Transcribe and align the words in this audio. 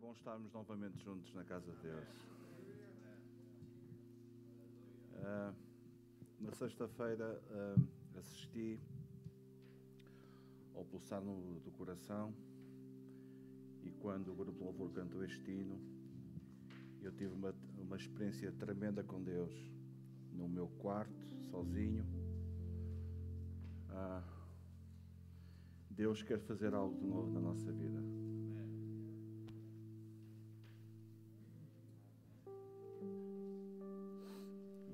bom 0.00 0.12
estarmos 0.12 0.52
novamente 0.52 1.02
juntos 1.02 1.34
na 1.34 1.42
casa 1.42 1.72
de 1.72 1.82
Deus. 1.82 2.08
Uh, 5.14 5.54
na 6.40 6.52
sexta-feira 6.52 7.42
uh, 7.50 8.18
assisti 8.18 8.80
ao 10.76 10.84
pulsar 10.84 11.20
no, 11.20 11.58
do 11.60 11.72
coração 11.72 12.32
e 13.82 13.90
quando 13.90 14.30
o 14.30 14.34
grupo 14.36 14.64
louvor 14.64 14.92
cantou 14.92 15.24
este 15.24 15.50
hino, 15.50 15.80
eu 17.02 17.10
tive 17.12 17.34
uma, 17.34 17.52
uma 17.76 17.96
experiência 17.96 18.52
tremenda 18.52 19.02
com 19.02 19.20
Deus 19.20 19.52
no 20.32 20.48
meu 20.48 20.68
quarto, 20.78 21.26
sozinho. 21.50 22.04
Uh, 23.90 24.22
Deus 25.90 26.22
quer 26.22 26.38
fazer 26.38 26.72
algo 26.72 26.96
de 27.00 27.06
novo 27.06 27.32
na 27.32 27.40
nossa 27.40 27.72
vida. 27.72 28.27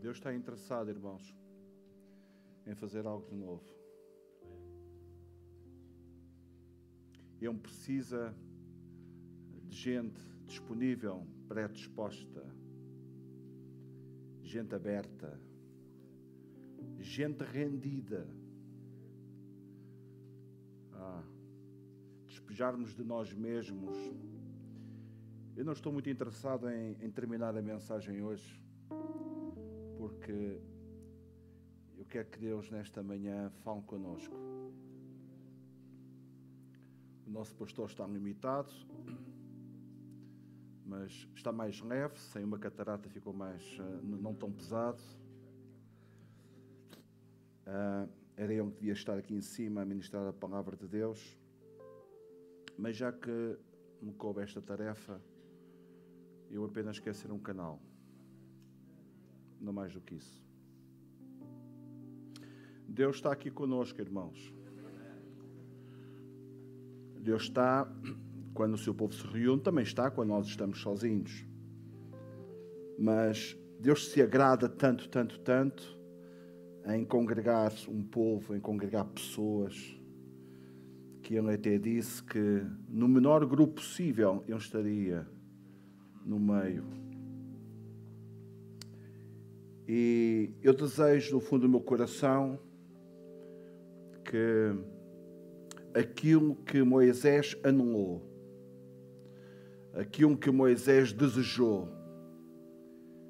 Deus 0.04 0.18
está 0.18 0.34
interessado, 0.34 0.90
irmãos, 0.90 1.34
em 2.66 2.74
fazer 2.74 3.06
algo 3.06 3.26
de 3.26 3.34
novo. 3.34 3.64
Ele 7.40 7.58
precisa 7.58 8.36
de 9.62 9.74
gente 9.74 10.20
disponível, 10.44 11.26
predisposta, 11.48 12.44
gente 14.42 14.74
aberta, 14.74 15.40
gente 17.00 17.42
rendida. 17.42 18.28
Ah, 20.92 21.24
despejarmos 22.26 22.94
de 22.94 23.02
nós 23.02 23.32
mesmos. 23.32 23.96
Eu 25.56 25.64
não 25.64 25.72
estou 25.72 25.90
muito 25.90 26.10
interessado 26.10 26.68
em, 26.68 26.94
em 27.00 27.10
terminar 27.10 27.56
a 27.56 27.62
mensagem 27.62 28.20
hoje 28.20 28.63
porque 30.04 30.60
eu 31.96 32.04
quero 32.04 32.28
que 32.28 32.38
Deus, 32.38 32.70
nesta 32.70 33.02
manhã, 33.02 33.48
fale 33.62 33.80
conosco. 33.82 34.34
O 37.26 37.30
nosso 37.30 37.54
pastor 37.56 37.88
está 37.88 38.06
limitado, 38.06 38.70
mas 40.84 41.26
está 41.34 41.50
mais 41.50 41.80
leve, 41.80 42.18
sem 42.18 42.44
uma 42.44 42.58
catarata 42.58 43.08
ficou 43.08 43.32
mais, 43.32 43.62
uh, 43.78 44.04
não 44.04 44.34
tão 44.34 44.52
pesado. 44.52 45.02
Uh, 47.66 48.06
era 48.36 48.52
eu 48.52 48.70
que 48.70 48.74
devia 48.74 48.92
estar 48.92 49.16
aqui 49.16 49.34
em 49.34 49.40
cima 49.40 49.80
a 49.80 49.84
ministrar 49.86 50.28
a 50.28 50.34
palavra 50.34 50.76
de 50.76 50.86
Deus, 50.86 51.38
mas 52.76 52.94
já 52.94 53.10
que 53.10 53.58
me 54.02 54.12
coube 54.12 54.42
esta 54.42 54.60
tarefa, 54.60 55.18
eu 56.50 56.62
apenas 56.62 56.98
quero 56.98 57.16
ser 57.16 57.32
um 57.32 57.38
canal 57.38 57.80
não 59.64 59.72
mais 59.72 59.92
do 59.92 60.00
que 60.00 60.14
isso. 60.14 60.44
Deus 62.86 63.16
está 63.16 63.32
aqui 63.32 63.50
conosco, 63.50 64.00
irmãos. 64.00 64.54
Deus 67.18 67.44
está 67.44 67.90
quando 68.52 68.74
o 68.74 68.78
seu 68.78 68.94
povo 68.94 69.12
se 69.12 69.26
reúne, 69.26 69.62
também 69.62 69.82
está 69.82 70.10
quando 70.10 70.28
nós 70.28 70.46
estamos 70.46 70.80
sozinhos. 70.80 71.44
Mas 72.98 73.58
Deus 73.80 74.08
se 74.08 74.22
agrada 74.22 74.68
tanto, 74.68 75.08
tanto, 75.08 75.40
tanto 75.40 75.98
em 76.86 77.04
congregar 77.04 77.72
um 77.88 78.02
povo, 78.02 78.54
em 78.54 78.60
congregar 78.60 79.06
pessoas, 79.06 79.98
que 81.22 81.34
ele 81.34 81.54
até 81.54 81.78
disse 81.78 82.22
que 82.22 82.62
no 82.88 83.08
menor 83.08 83.44
grupo 83.46 83.74
possível 83.74 84.44
eu 84.46 84.58
estaria 84.58 85.26
no 86.24 86.38
meio 86.38 86.84
e 89.86 90.50
eu 90.62 90.72
desejo, 90.72 91.34
no 91.34 91.40
fundo 91.40 91.62
do 91.62 91.68
meu 91.68 91.80
coração, 91.80 92.58
que 94.24 94.74
aquilo 95.92 96.56
que 96.56 96.82
Moisés 96.82 97.54
anulou, 97.62 98.22
aquilo 99.92 100.36
que 100.38 100.50
Moisés 100.50 101.12
desejou, 101.12 101.88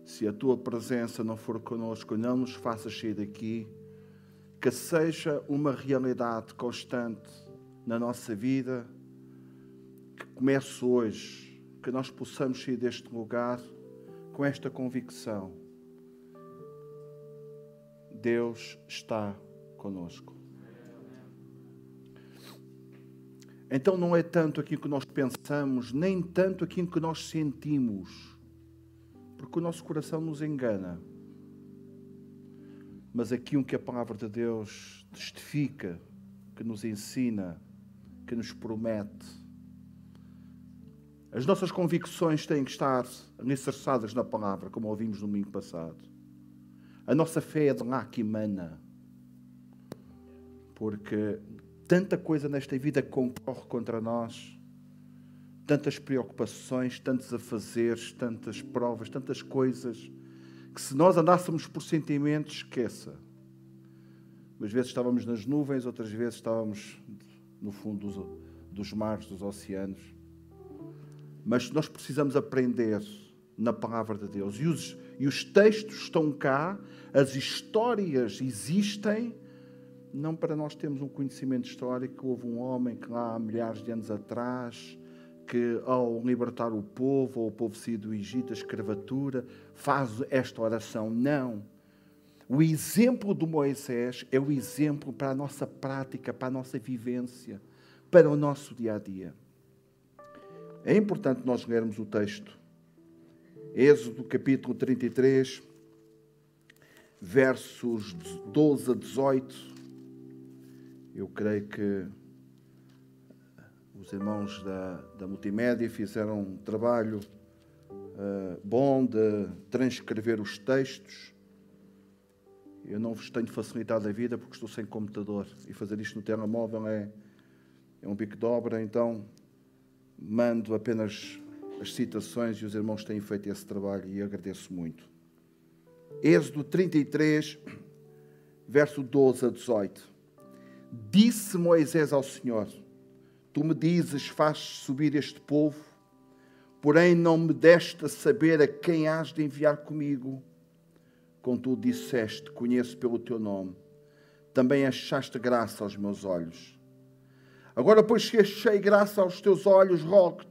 se 0.04 0.28
a 0.28 0.32
tua 0.32 0.56
presença 0.56 1.24
não 1.24 1.36
for 1.36 1.58
conosco, 1.60 2.16
não 2.16 2.36
nos 2.36 2.54
faças 2.54 2.96
sair 2.96 3.14
daqui, 3.14 3.66
que 4.60 4.70
seja 4.70 5.42
uma 5.48 5.72
realidade 5.72 6.54
constante 6.54 7.28
na 7.84 7.98
nossa 7.98 8.34
vida, 8.34 8.86
que 10.16 10.26
comece 10.26 10.84
hoje, 10.84 11.60
que 11.82 11.90
nós 11.90 12.10
possamos 12.10 12.62
sair 12.62 12.76
deste 12.76 13.12
lugar 13.12 13.60
com 14.32 14.44
esta 14.44 14.70
convicção 14.70 15.63
Deus 18.24 18.78
está 18.88 19.38
conosco. 19.76 20.34
Então 23.70 23.98
não 23.98 24.16
é 24.16 24.22
tanto 24.22 24.62
aquilo 24.62 24.80
que 24.80 24.88
nós 24.88 25.04
pensamos, 25.04 25.92
nem 25.92 26.22
tanto 26.22 26.64
aquilo 26.64 26.90
que 26.90 26.98
nós 26.98 27.28
sentimos, 27.28 28.38
porque 29.36 29.58
o 29.58 29.62
nosso 29.62 29.84
coração 29.84 30.22
nos 30.22 30.40
engana. 30.40 30.98
Mas 33.12 33.30
aquilo 33.30 33.62
que 33.62 33.76
a 33.76 33.78
palavra 33.78 34.16
de 34.16 34.26
Deus 34.26 35.06
testifica, 35.12 36.00
que 36.56 36.64
nos 36.64 36.82
ensina, 36.82 37.60
que 38.26 38.34
nos 38.34 38.54
promete. 38.54 39.26
As 41.30 41.44
nossas 41.44 41.70
convicções 41.70 42.46
têm 42.46 42.64
que 42.64 42.70
estar 42.70 43.04
alicerçadas 43.38 44.14
na 44.14 44.24
palavra, 44.24 44.70
como 44.70 44.88
ouvimos 44.88 45.20
no 45.20 45.26
domingo 45.26 45.50
passado. 45.50 46.13
A 47.06 47.14
nossa 47.14 47.40
fé 47.40 47.66
é 47.66 47.74
de 47.74 47.82
lá 47.82 48.04
que 48.04 48.22
emana. 48.22 48.80
Porque 50.74 51.38
tanta 51.86 52.16
coisa 52.16 52.48
nesta 52.48 52.78
vida 52.78 53.02
concorre 53.02 53.66
contra 53.68 54.00
nós, 54.00 54.58
tantas 55.66 55.98
preocupações, 55.98 56.98
tantos 56.98 57.32
afazeres, 57.32 58.12
tantas 58.12 58.62
provas, 58.62 59.08
tantas 59.08 59.42
coisas, 59.42 60.10
que 60.74 60.80
se 60.80 60.96
nós 60.96 61.16
andássemos 61.16 61.66
por 61.66 61.82
sentimentos, 61.82 62.56
esqueça. 62.56 63.18
Umas 64.58 64.72
vezes 64.72 64.88
estávamos 64.88 65.24
nas 65.24 65.46
nuvens, 65.46 65.86
outras 65.86 66.10
vezes 66.10 66.36
estávamos 66.36 67.00
no 67.60 67.70
fundo 67.70 68.06
dos, 68.06 68.26
dos 68.72 68.92
mares, 68.92 69.26
dos 69.26 69.42
oceanos. 69.42 70.02
Mas 71.44 71.70
nós 71.70 71.88
precisamos 71.88 72.34
aprender 72.34 73.00
na 73.56 73.72
palavra 73.72 74.16
de 74.16 74.26
Deus. 74.26 74.56
E 74.58 74.66
os, 74.66 74.96
e 75.18 75.26
os 75.26 75.44
textos 75.44 76.02
estão 76.02 76.32
cá, 76.32 76.78
as 77.12 77.34
histórias 77.34 78.40
existem, 78.40 79.34
não 80.12 80.34
para 80.34 80.56
nós 80.56 80.74
termos 80.74 81.00
um 81.02 81.08
conhecimento 81.08 81.68
histórico. 81.68 82.28
Houve 82.28 82.46
um 82.46 82.58
homem 82.58 82.96
que 82.96 83.10
lá 83.10 83.34
há 83.34 83.38
milhares 83.38 83.82
de 83.82 83.90
anos 83.90 84.10
atrás, 84.10 84.98
que 85.46 85.80
ao 85.84 86.20
libertar 86.24 86.72
o 86.72 86.82
povo, 86.82 87.40
ou 87.40 87.48
o 87.48 87.52
povo 87.52 87.76
sair 87.76 87.96
do 87.96 88.14
Egito, 88.14 88.52
a 88.52 88.56
escravatura, 88.56 89.44
faz 89.74 90.22
esta 90.30 90.60
oração. 90.60 91.10
Não. 91.10 91.62
O 92.48 92.60
exemplo 92.62 93.32
do 93.32 93.46
Moisés 93.46 94.26
é 94.30 94.38
o 94.38 94.50
exemplo 94.50 95.12
para 95.12 95.30
a 95.30 95.34
nossa 95.34 95.66
prática, 95.66 96.32
para 96.32 96.48
a 96.48 96.50
nossa 96.50 96.78
vivência, 96.78 97.60
para 98.10 98.28
o 98.28 98.36
nosso 98.36 98.74
dia 98.74 98.96
a 98.96 98.98
dia. 98.98 99.34
É 100.84 100.94
importante 100.96 101.42
nós 101.44 101.66
lermos 101.66 101.98
o 101.98 102.04
texto 102.04 102.63
Êxodo 103.76 104.22
capítulo 104.22 104.72
33, 104.72 105.60
versos 107.20 108.12
12 108.52 108.92
a 108.92 108.94
18. 108.94 109.74
Eu 111.12 111.26
creio 111.26 111.66
que 111.66 112.06
os 113.96 114.12
irmãos 114.12 114.62
da, 114.62 114.98
da 115.18 115.26
multimédia 115.26 115.90
fizeram 115.90 116.40
um 116.40 116.56
trabalho 116.58 117.18
uh, 117.90 118.60
bom 118.62 119.04
de 119.04 119.48
transcrever 119.72 120.40
os 120.40 120.56
textos. 120.56 121.34
Eu 122.84 123.00
não 123.00 123.12
vos 123.12 123.28
tenho 123.28 123.48
facilitado 123.48 124.08
a 124.08 124.12
vida 124.12 124.38
porque 124.38 124.54
estou 124.54 124.68
sem 124.68 124.86
computador 124.86 125.48
e 125.68 125.72
fazer 125.72 125.98
isto 125.98 126.14
no 126.14 126.22
telemóvel 126.22 126.86
é, 126.86 127.10
é 128.02 128.06
um 128.06 128.14
bico 128.14 128.36
de 128.36 128.46
obra, 128.46 128.80
então 128.80 129.24
mando 130.16 130.76
apenas 130.76 131.40
as 131.80 131.94
citações 131.94 132.56
e 132.58 132.64
os 132.64 132.74
irmãos 132.74 133.04
têm 133.04 133.20
feito 133.20 133.48
esse 133.48 133.64
trabalho 133.64 134.08
e 134.08 134.22
agradeço 134.22 134.72
muito. 134.72 135.04
Êxodo 136.22 136.64
33, 136.64 137.58
verso 138.68 139.02
12 139.02 139.46
a 139.46 139.48
18. 139.50 140.08
Disse 141.10 141.58
Moisés 141.58 142.12
ao 142.12 142.22
Senhor: 142.22 142.68
Tu 143.52 143.64
me 143.64 143.74
dizes, 143.74 144.28
faz 144.28 144.58
subir 144.58 145.14
este 145.14 145.40
povo, 145.40 145.78
porém 146.80 147.14
não 147.14 147.36
me 147.36 147.52
deste 147.52 148.04
a 148.04 148.08
saber 148.08 148.62
a 148.62 148.66
quem 148.66 149.08
has 149.08 149.32
de 149.32 149.42
enviar 149.42 149.78
comigo. 149.78 150.42
Contudo, 151.42 151.82
disseste: 151.82 152.50
Conheço 152.50 152.96
pelo 152.96 153.18
teu 153.18 153.38
nome. 153.38 153.76
Também 154.52 154.86
achaste 154.86 155.38
graça 155.38 155.82
aos 155.82 155.96
meus 155.96 156.24
olhos. 156.24 156.78
Agora, 157.74 158.04
pois, 158.04 158.24
se 158.24 158.38
achei 158.38 158.78
graça 158.78 159.20
aos 159.20 159.40
teus 159.40 159.66
olhos, 159.66 160.02
rogo 160.02 160.44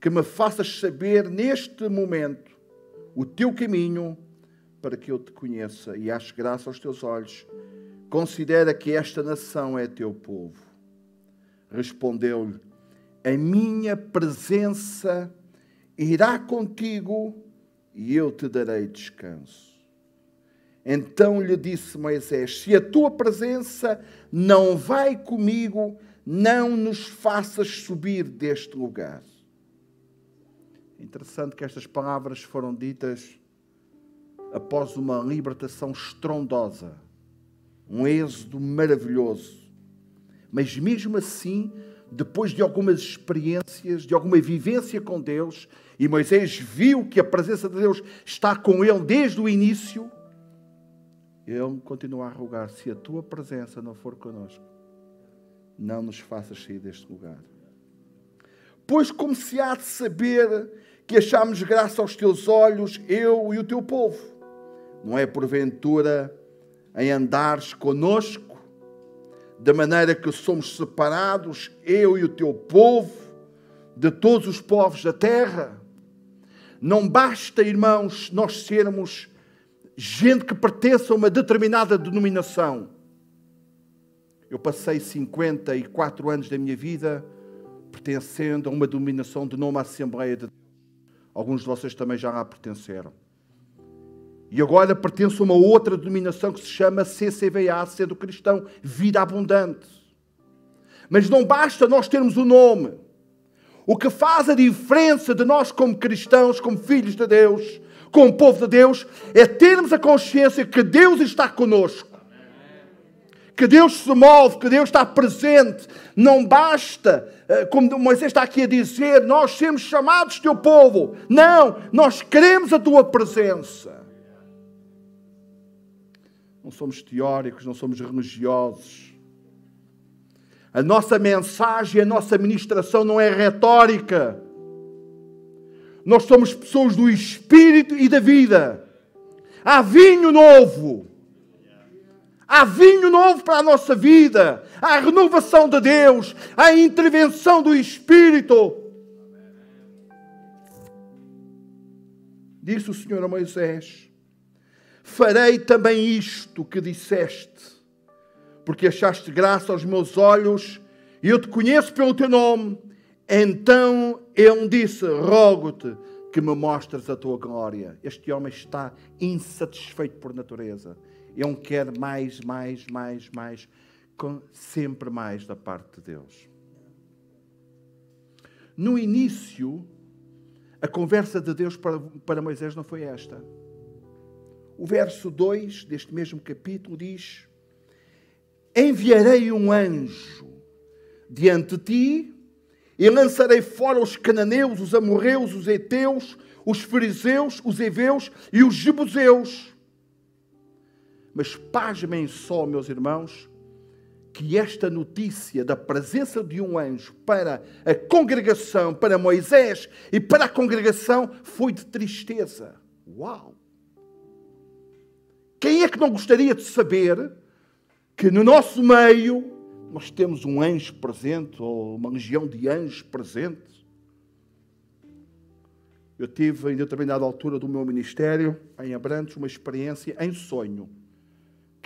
que 0.00 0.10
me 0.10 0.22
faças 0.22 0.78
saber 0.78 1.28
neste 1.28 1.88
momento 1.88 2.56
o 3.14 3.24
teu 3.24 3.52
caminho 3.52 4.16
para 4.80 4.96
que 4.96 5.10
eu 5.10 5.18
te 5.18 5.32
conheça 5.32 5.96
e 5.96 6.10
ache 6.10 6.32
graça 6.34 6.70
aos 6.70 6.78
teus 6.78 7.02
olhos. 7.02 7.46
Considera 8.08 8.72
que 8.72 8.92
esta 8.92 9.22
nação 9.22 9.78
é 9.78 9.86
teu 9.86 10.12
povo. 10.12 10.62
Respondeu-lhe: 11.70 12.60
A 13.24 13.36
minha 13.36 13.96
presença 13.96 15.34
irá 15.98 16.38
contigo 16.38 17.34
e 17.94 18.14
eu 18.14 18.30
te 18.30 18.48
darei 18.48 18.86
descanso. 18.86 19.74
Então 20.84 21.42
lhe 21.42 21.56
disse 21.56 21.98
Moisés: 21.98 22.60
Se 22.60 22.76
a 22.76 22.80
tua 22.80 23.10
presença 23.10 24.00
não 24.30 24.76
vai 24.76 25.16
comigo, 25.16 25.98
não 26.24 26.76
nos 26.76 27.06
faças 27.06 27.68
subir 27.68 28.22
deste 28.22 28.76
lugar. 28.76 29.22
Interessante 30.98 31.54
que 31.54 31.64
estas 31.64 31.86
palavras 31.86 32.42
foram 32.42 32.74
ditas 32.74 33.38
após 34.52 34.96
uma 34.96 35.18
libertação 35.18 35.90
estrondosa, 35.90 36.96
um 37.88 38.06
êxodo 38.06 38.58
maravilhoso. 38.58 39.66
Mas 40.50 40.76
mesmo 40.78 41.16
assim, 41.18 41.72
depois 42.10 42.52
de 42.52 42.62
algumas 42.62 43.00
experiências, 43.00 44.02
de 44.02 44.14
alguma 44.14 44.40
vivência 44.40 45.00
com 45.00 45.20
Deus, 45.20 45.68
e 45.98 46.08
Moisés 46.08 46.58
viu 46.58 47.06
que 47.06 47.20
a 47.20 47.24
presença 47.24 47.68
de 47.68 47.76
Deus 47.76 48.02
está 48.24 48.56
com 48.56 48.84
ele 48.84 49.00
desde 49.00 49.40
o 49.40 49.48
início, 49.48 50.10
ele 51.46 51.80
continua 51.84 52.26
a 52.26 52.30
rogar: 52.30 52.70
se 52.70 52.90
a 52.90 52.94
tua 52.94 53.22
presença 53.22 53.82
não 53.82 53.94
for 53.94 54.16
conosco, 54.16 54.64
não 55.78 56.02
nos 56.02 56.18
faças 56.18 56.62
sair 56.62 56.78
deste 56.78 57.10
lugar. 57.10 57.38
Pois, 58.86 59.10
como 59.10 59.34
se 59.34 59.60
há 59.60 59.74
de 59.74 59.82
saber 59.82 60.70
que 61.06 61.18
achamos 61.18 61.62
graça 61.62 62.02
aos 62.02 62.16
teus 62.16 62.48
olhos, 62.48 63.00
eu 63.08 63.54
e 63.54 63.58
o 63.58 63.64
teu 63.64 63.80
povo, 63.80 64.18
não 65.04 65.16
é 65.16 65.24
porventura 65.24 66.34
em 66.96 67.10
andares 67.10 67.72
conosco, 67.72 68.56
da 69.58 69.72
maneira 69.72 70.14
que 70.14 70.30
somos 70.32 70.76
separados, 70.76 71.70
eu 71.82 72.18
e 72.18 72.24
o 72.24 72.28
teu 72.28 72.52
povo, 72.52 73.14
de 73.96 74.10
todos 74.10 74.46
os 74.46 74.60
povos 74.60 75.02
da 75.02 75.12
terra? 75.12 75.80
Não 76.80 77.08
basta, 77.08 77.62
irmãos, 77.62 78.30
nós 78.30 78.64
sermos 78.64 79.28
gente 79.96 80.44
que 80.44 80.54
pertence 80.54 81.10
a 81.10 81.14
uma 81.14 81.30
determinada 81.30 81.96
denominação. 81.96 82.90
Eu 84.50 84.58
passei 84.58 85.00
54 85.00 86.28
anos 86.28 86.48
da 86.48 86.58
minha 86.58 86.76
vida 86.76 87.24
pertencendo 87.90 88.68
a 88.68 88.72
uma 88.72 88.86
denominação 88.86 89.48
de 89.48 89.56
nome 89.56 89.78
Assembleia 89.78 90.36
de 90.36 90.46
Deus. 90.46 90.65
Alguns 91.36 91.60
de 91.60 91.66
vocês 91.66 91.94
também 91.94 92.16
já 92.16 92.30
lá 92.30 92.42
pertenceram. 92.46 93.12
E 94.50 94.62
agora 94.62 94.96
pertenço 94.96 95.42
a 95.42 95.44
uma 95.44 95.52
outra 95.52 95.94
denominação 95.94 96.50
que 96.50 96.60
se 96.60 96.66
chama 96.66 97.04
CCVA, 97.04 97.84
sendo 97.84 98.16
cristão, 98.16 98.64
vida 98.82 99.20
abundante. 99.20 99.86
Mas 101.10 101.28
não 101.28 101.44
basta 101.44 101.86
nós 101.86 102.08
termos 102.08 102.38
o 102.38 102.40
um 102.40 102.46
nome. 102.46 102.94
O 103.86 103.98
que 103.98 104.08
faz 104.08 104.48
a 104.48 104.54
diferença 104.54 105.34
de 105.34 105.44
nós, 105.44 105.70
como 105.70 105.98
cristãos, 105.98 106.58
como 106.58 106.78
filhos 106.78 107.14
de 107.14 107.26
Deus, 107.26 107.82
como 108.10 108.32
povo 108.32 108.60
de 108.60 108.68
Deus, 108.68 109.06
é 109.34 109.44
termos 109.44 109.92
a 109.92 109.98
consciência 109.98 110.64
que 110.64 110.82
Deus 110.82 111.20
está 111.20 111.50
conosco. 111.50 112.05
Que 113.56 113.66
Deus 113.66 114.00
se 114.00 114.14
move, 114.14 114.58
que 114.58 114.68
Deus 114.68 114.88
está 114.88 115.06
presente. 115.06 115.86
Não 116.14 116.44
basta, 116.44 117.32
eh, 117.48 117.64
como 117.64 117.98
Moisés 117.98 118.26
está 118.28 118.42
aqui 118.42 118.62
a 118.62 118.66
dizer, 118.66 119.22
nós 119.22 119.52
sermos 119.52 119.82
chamados 119.82 120.38
teu 120.38 120.54
povo. 120.54 121.16
Não, 121.28 121.76
nós 121.92 122.20
queremos 122.20 122.72
a 122.72 122.78
tua 122.78 123.02
presença. 123.02 124.04
Não 126.62 126.70
somos 126.70 127.00
teóricos, 127.00 127.64
não 127.64 127.72
somos 127.72 127.98
religiosos 128.00 129.16
a 130.76 130.82
nossa 130.82 131.18
mensagem, 131.18 132.02
a 132.02 132.04
nossa 132.04 132.36
ministração 132.36 133.02
não 133.02 133.18
é 133.18 133.30
retórica. 133.30 134.38
Nós 136.04 136.24
somos 136.24 136.52
pessoas 136.52 136.94
do 136.94 137.08
espírito 137.08 137.96
e 137.96 138.10
da 138.10 138.20
vida. 138.20 138.86
Há 139.64 139.80
vinho 139.80 140.30
novo. 140.30 141.06
Há 142.46 142.64
vinho 142.64 143.10
novo 143.10 143.42
para 143.42 143.58
a 143.58 143.62
nossa 143.62 143.94
vida. 143.94 144.62
Há 144.80 145.00
renovação 145.00 145.68
de 145.68 145.80
Deus. 145.80 146.34
Há 146.56 146.72
intervenção 146.72 147.62
do 147.62 147.74
Espírito. 147.74 148.76
Disse 152.62 152.90
o 152.90 152.94
Senhor 152.94 153.22
a 153.22 153.28
Moisés: 153.28 154.10
Farei 155.02 155.58
também 155.58 156.06
isto 156.06 156.64
que 156.64 156.80
disseste 156.80 157.76
porque 158.66 158.88
achaste 158.88 159.30
graça 159.30 159.72
aos 159.72 159.84
meus 159.84 160.18
olhos 160.18 160.80
e 161.22 161.28
eu 161.28 161.40
te 161.40 161.46
conheço 161.46 161.94
pelo 161.94 162.12
teu 162.12 162.28
nome. 162.28 162.76
Então 163.28 164.20
ele 164.34 164.68
disse: 164.68 165.06
Rogo-te 165.06 165.96
que 166.32 166.40
me 166.40 166.54
mostres 166.54 167.08
a 167.08 167.16
tua 167.16 167.38
glória. 167.38 167.96
Este 168.02 168.32
homem 168.32 168.52
está 168.52 168.92
insatisfeito 169.20 170.16
por 170.16 170.34
natureza. 170.34 170.98
Ele 171.36 171.54
quer 171.56 171.96
mais, 171.96 172.40
mais, 172.40 172.86
mais, 172.86 173.30
mais, 173.30 173.68
sempre 174.52 175.10
mais 175.10 175.46
da 175.46 175.54
parte 175.54 176.00
de 176.00 176.12
Deus. 176.12 176.48
No 178.76 178.98
início, 178.98 179.86
a 180.80 180.88
conversa 180.88 181.40
de 181.40 181.52
Deus 181.54 181.76
para, 181.76 181.98
para 181.98 182.42
Moisés 182.42 182.74
não 182.74 182.84
foi 182.84 183.02
esta. 183.02 183.42
O 184.78 184.86
verso 184.86 185.30
2 185.30 185.84
deste 185.84 186.14
mesmo 186.14 186.40
capítulo 186.40 186.96
diz: 186.96 187.46
enviarei 188.74 189.50
um 189.50 189.72
anjo 189.72 190.46
diante 191.28 191.76
de 191.76 191.84
ti 191.84 192.34
e 192.98 193.08
lançarei 193.10 193.62
fora 193.62 194.00
os 194.00 194.16
cananeus, 194.16 194.80
os 194.80 194.94
amorreus, 194.94 195.54
os 195.54 195.66
heteus, 195.66 196.36
os 196.64 196.80
fariseus, 196.80 197.60
os 197.64 197.80
heveus 197.80 198.30
e 198.52 198.62
os 198.62 198.74
jebuseus. 198.74 199.75
Mas 201.36 201.54
pasmem 201.54 202.26
só, 202.26 202.64
meus 202.64 202.88
irmãos, 202.88 203.46
que 204.32 204.56
esta 204.56 204.88
notícia 204.88 205.62
da 205.62 205.76
presença 205.76 206.42
de 206.42 206.62
um 206.62 206.78
anjo 206.78 207.12
para 207.26 207.62
a 207.84 207.94
congregação, 207.94 208.94
para 208.94 209.18
Moisés 209.18 209.86
e 210.10 210.18
para 210.18 210.46
a 210.46 210.48
congregação 210.48 211.30
foi 211.42 211.74
de 211.74 211.84
tristeza. 211.84 212.76
Uau! 213.06 213.54
Quem 215.60 215.82
é 215.82 215.88
que 215.90 216.00
não 216.00 216.08
gostaria 216.08 216.54
de 216.54 216.62
saber 216.62 217.34
que 218.16 218.30
no 218.30 218.42
nosso 218.42 218.82
meio 218.82 219.44
nós 219.92 220.10
temos 220.10 220.46
um 220.46 220.62
anjo 220.62 220.94
presente 220.94 221.60
ou 221.60 221.96
uma 221.96 222.08
legião 222.08 222.46
de 222.46 222.66
anjos 222.66 223.02
presentes. 223.02 223.84
Eu 226.18 226.26
tive, 226.26 226.72
em 226.72 226.76
determinada 226.76 227.26
altura 227.26 227.58
do 227.58 227.68
meu 227.68 227.84
ministério, 227.84 228.58
em 228.82 228.94
Abrantes, 228.94 229.36
uma 229.36 229.46
experiência 229.46 230.16
em 230.18 230.32
sonho. 230.32 230.88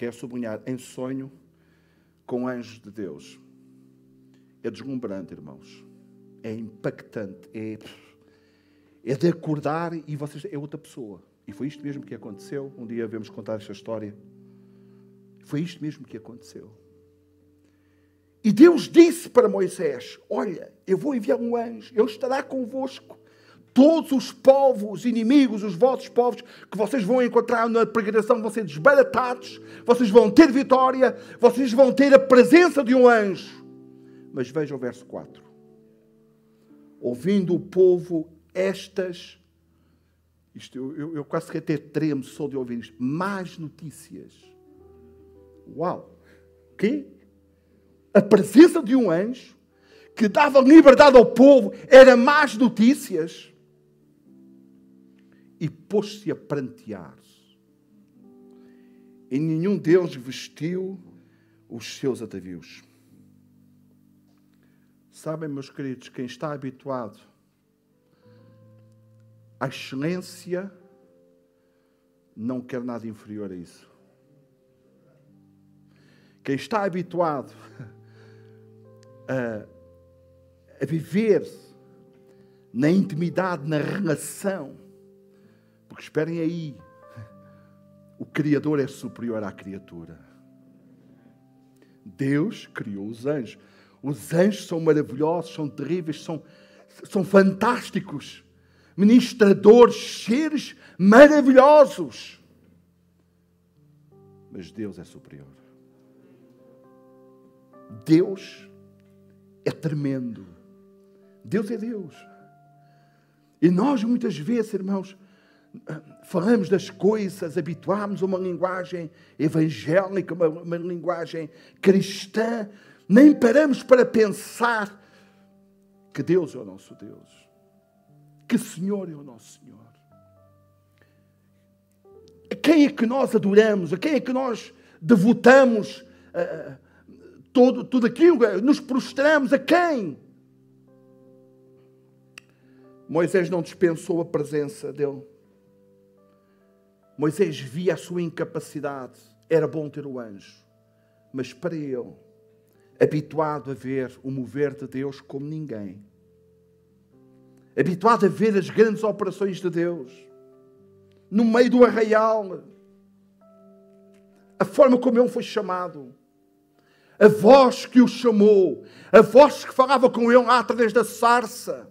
Quero 0.00 0.14
sublinhar, 0.14 0.62
em 0.66 0.78
sonho, 0.78 1.30
com 2.24 2.48
anjos 2.48 2.80
de 2.80 2.90
Deus. 2.90 3.38
É 4.62 4.70
deslumbrante, 4.70 5.34
irmãos. 5.34 5.84
É 6.42 6.50
impactante. 6.54 7.50
É, 7.52 7.76
é 9.04 9.14
de 9.14 9.28
acordar 9.28 9.92
e 9.92 10.16
vocês 10.16 10.46
é 10.50 10.56
outra 10.56 10.78
pessoa. 10.78 11.22
E 11.46 11.52
foi 11.52 11.66
isto 11.66 11.84
mesmo 11.84 12.02
que 12.02 12.14
aconteceu. 12.14 12.72
Um 12.78 12.86
dia 12.86 13.06
vamos 13.06 13.28
contar 13.28 13.56
esta 13.56 13.72
história. 13.72 14.16
Foi 15.44 15.60
isto 15.60 15.82
mesmo 15.82 16.06
que 16.06 16.16
aconteceu. 16.16 16.72
E 18.42 18.50
Deus 18.52 18.88
disse 18.88 19.28
para 19.28 19.50
Moisés: 19.50 20.18
Olha, 20.30 20.72
eu 20.86 20.96
vou 20.96 21.14
enviar 21.14 21.38
um 21.38 21.54
anjo, 21.54 21.92
ele 21.94 22.10
estará 22.10 22.42
convosco. 22.42 23.19
Todos 23.72 24.12
os 24.12 24.32
povos 24.32 25.04
inimigos, 25.04 25.62
os 25.62 25.74
vossos 25.74 26.08
povos 26.08 26.42
que 26.70 26.76
vocês 26.76 27.04
vão 27.04 27.22
encontrar 27.22 27.68
na 27.68 27.86
peregrinação 27.86 28.40
vão 28.40 28.50
ser 28.50 28.64
desbaratados, 28.64 29.60
vocês 29.86 30.10
vão 30.10 30.30
ter 30.30 30.50
vitória, 30.50 31.16
vocês 31.40 31.72
vão 31.72 31.92
ter 31.92 32.12
a 32.12 32.18
presença 32.18 32.82
de 32.82 32.94
um 32.94 33.08
anjo. 33.08 33.64
Mas 34.32 34.50
veja 34.50 34.74
o 34.74 34.78
verso 34.78 35.06
4. 35.06 35.42
Ouvindo 37.00 37.54
o 37.54 37.60
povo 37.60 38.28
estas, 38.52 39.38
isto, 40.54 40.76
eu, 40.76 41.14
eu, 41.16 41.24
quase 41.24 41.50
que 41.50 41.58
até 41.58 41.76
tremo 41.76 42.22
só 42.22 42.48
de 42.48 42.56
ouvir 42.56 42.80
isto, 42.80 42.94
más 42.98 43.56
notícias 43.56 44.50
Uau! 45.76 46.18
Que? 46.76 47.06
A 48.12 48.20
presença 48.20 48.82
de 48.82 48.96
um 48.96 49.10
anjo 49.10 49.56
que 50.16 50.28
dava 50.28 50.60
liberdade 50.60 51.16
ao 51.16 51.26
povo 51.26 51.72
era 51.88 52.16
más 52.16 52.56
notícias. 52.56 53.52
E 55.60 55.68
pôs-se 55.68 56.30
a 56.30 56.34
prantear. 56.34 57.16
E 59.30 59.38
nenhum 59.38 59.78
deles 59.78 60.16
vestiu 60.16 60.98
os 61.68 61.98
seus 61.98 62.20
atavios. 62.20 62.82
Sabem, 65.12 65.48
meus 65.48 65.70
queridos, 65.70 66.08
quem 66.08 66.24
está 66.24 66.52
habituado 66.52 67.20
A 69.60 69.68
excelência 69.68 70.72
não 72.34 72.62
quer 72.62 72.82
nada 72.82 73.06
inferior 73.06 73.52
a 73.52 73.54
isso. 73.54 73.86
Quem 76.42 76.54
está 76.54 76.84
habituado 76.84 77.52
a, 79.28 79.66
a 80.82 80.86
viver 80.86 81.46
na 82.72 82.88
intimidade, 82.88 83.68
na 83.68 83.76
relação, 83.76 84.79
porque 85.90 86.04
esperem 86.04 86.38
aí, 86.38 86.78
o 88.16 88.24
Criador 88.24 88.78
é 88.78 88.86
superior 88.86 89.42
à 89.42 89.50
criatura. 89.50 90.20
Deus 92.04 92.68
criou 92.68 93.08
os 93.08 93.26
anjos. 93.26 93.58
Os 94.00 94.32
anjos 94.32 94.66
são 94.68 94.80
maravilhosos, 94.80 95.52
são 95.52 95.68
terríveis, 95.68 96.22
são, 96.22 96.42
são 97.04 97.24
fantásticos. 97.24 98.44
Ministradores, 98.96 100.22
seres 100.24 100.76
maravilhosos. 100.96 102.40
Mas 104.52 104.70
Deus 104.70 104.96
é 104.96 105.04
superior. 105.04 105.48
Deus 108.04 108.68
é 109.64 109.72
tremendo. 109.72 110.46
Deus 111.44 111.68
é 111.68 111.76
Deus. 111.76 112.14
E 113.60 113.70
nós, 113.70 114.04
muitas 114.04 114.38
vezes, 114.38 114.72
irmãos, 114.72 115.16
falamos 116.24 116.68
das 116.68 116.90
coisas, 116.90 117.56
habituámos 117.56 118.22
a 118.22 118.26
uma 118.26 118.38
linguagem 118.38 119.10
evangélica, 119.38 120.34
uma, 120.34 120.48
uma 120.48 120.76
linguagem 120.76 121.50
cristã, 121.80 122.68
nem 123.08 123.34
paramos 123.34 123.82
para 123.82 124.04
pensar 124.04 125.00
que 126.12 126.22
Deus 126.22 126.54
é 126.54 126.58
o 126.58 126.64
nosso 126.64 126.94
Deus, 126.94 127.48
que 128.48 128.58
Senhor 128.58 129.08
é 129.10 129.14
o 129.14 129.22
nosso 129.22 129.60
Senhor. 129.60 129.78
A 132.50 132.54
quem 132.56 132.86
é 132.86 132.90
que 132.90 133.06
nós 133.06 133.34
adoramos? 133.34 133.92
A 133.92 133.96
quem 133.96 134.14
é 134.14 134.20
que 134.20 134.32
nós 134.32 134.74
devotamos 135.00 136.00
uh, 136.00 136.76
todo, 137.52 137.84
tudo 137.84 138.06
aquilo? 138.06 138.60
Nos 138.60 138.80
prostramos 138.80 139.52
a 139.52 139.58
quem? 139.58 140.18
Moisés 143.08 143.48
não 143.48 143.62
dispensou 143.62 144.20
a 144.20 144.24
presença 144.24 144.92
dele. 144.92 145.24
Moisés 147.20 147.60
via 147.60 147.92
a 147.92 147.96
sua 147.98 148.22
incapacidade. 148.22 149.20
Era 149.46 149.68
bom 149.68 149.90
ter 149.90 150.06
o 150.06 150.18
anjo. 150.18 150.64
Mas 151.30 151.52
para 151.52 151.76
ele, 151.76 152.14
habituado 152.98 153.72
a 153.72 153.74
ver 153.74 154.18
o 154.22 154.30
mover 154.30 154.74
de 154.74 154.86
Deus 154.86 155.20
como 155.20 155.44
ninguém, 155.44 156.02
habituado 157.78 158.24
a 158.24 158.28
ver 158.30 158.56
as 158.56 158.70
grandes 158.70 159.04
operações 159.04 159.58
de 159.58 159.68
Deus, 159.68 160.10
no 161.30 161.44
meio 161.44 161.70
do 161.70 161.84
arraial, 161.84 162.64
a 164.58 164.64
forma 164.64 164.96
como 164.96 165.18
ele 165.18 165.28
foi 165.28 165.42
chamado, 165.42 166.14
a 167.18 167.28
voz 167.28 167.84
que 167.84 168.00
o 168.00 168.08
chamou, 168.08 168.82
a 169.12 169.20
voz 169.20 169.62
que 169.66 169.74
falava 169.74 170.08
com 170.08 170.32
ele 170.32 170.42
lá 170.42 170.60
através 170.60 170.90
da 170.90 171.04
sarça, 171.04 171.86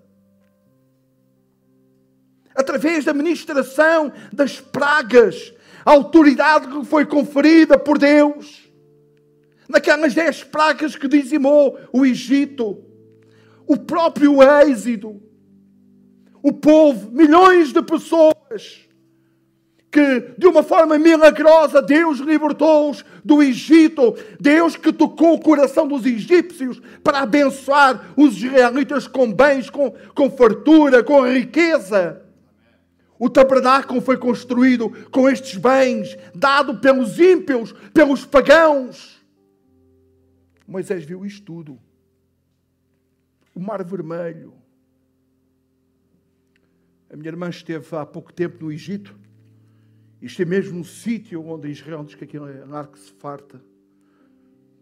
através 2.60 3.06
da 3.06 3.14
ministração 3.14 4.12
das 4.34 4.60
pragas, 4.60 5.54
a 5.86 5.92
autoridade 5.92 6.68
que 6.68 6.86
foi 6.86 7.06
conferida 7.06 7.80
por 7.80 7.98
Deus, 7.98 8.70
naquelas 9.68 10.14
dez 10.14 10.44
pragas 10.44 10.94
que 10.94 11.08
dizimou 11.08 11.80
o 11.94 12.06
Egito, 12.06 12.84
o 13.66 13.78
próprio 13.78 14.44
êxodo, 14.44 15.22
o 16.44 16.52
povo, 16.52 17.10
milhões 17.12 17.72
de 17.72 17.82
pessoas, 17.82 18.82
que 19.90 20.34
de 20.38 20.46
uma 20.46 20.62
forma 20.62 21.00
milagrosa 21.00 21.82
Deus 21.82 22.20
libertou-os 22.20 23.06
do 23.24 23.42
Egito, 23.42 24.16
Deus 24.38 24.76
que 24.76 24.92
tocou 24.92 25.36
o 25.36 25.40
coração 25.40 25.88
dos 25.88 26.06
egípcios 26.06 26.82
para 27.02 27.22
abençoar 27.22 28.14
os 28.18 28.36
israelitas 28.36 29.08
com 29.08 29.32
bens, 29.32 29.70
com, 29.70 29.94
com 30.14 30.30
fartura, 30.30 31.02
com 31.02 31.26
riqueza. 31.26 32.29
O 33.20 33.30
tabernáculo 33.30 34.00
foi 34.00 34.16
construído 34.16 34.90
com 35.10 35.30
estes 35.30 35.58
bens, 35.58 36.18
dado 36.34 36.80
pelos 36.80 37.20
ímpios, 37.20 37.74
pelos 37.94 38.26
pagãos. 38.26 39.22
Moisés 40.66 41.04
viu 41.04 41.26
isto 41.26 41.44
tudo. 41.44 41.78
O 43.54 43.60
Mar 43.60 43.84
Vermelho. 43.84 44.54
A 47.12 47.18
minha 47.18 47.28
irmã 47.28 47.50
esteve 47.50 47.86
há 47.98 48.06
pouco 48.06 48.32
tempo 48.32 48.64
no 48.64 48.72
Egito. 48.72 49.14
Isto 50.22 50.42
é 50.42 50.46
mesmo 50.46 50.78
no 50.78 50.86
sítio 50.86 51.46
onde 51.46 51.70
Israel 51.70 52.06
diz 52.06 52.16
que 52.16 52.24
aquilo 52.24 52.48
é 52.48 52.88
que 52.88 53.00
se 53.00 53.12
farta. 53.12 53.62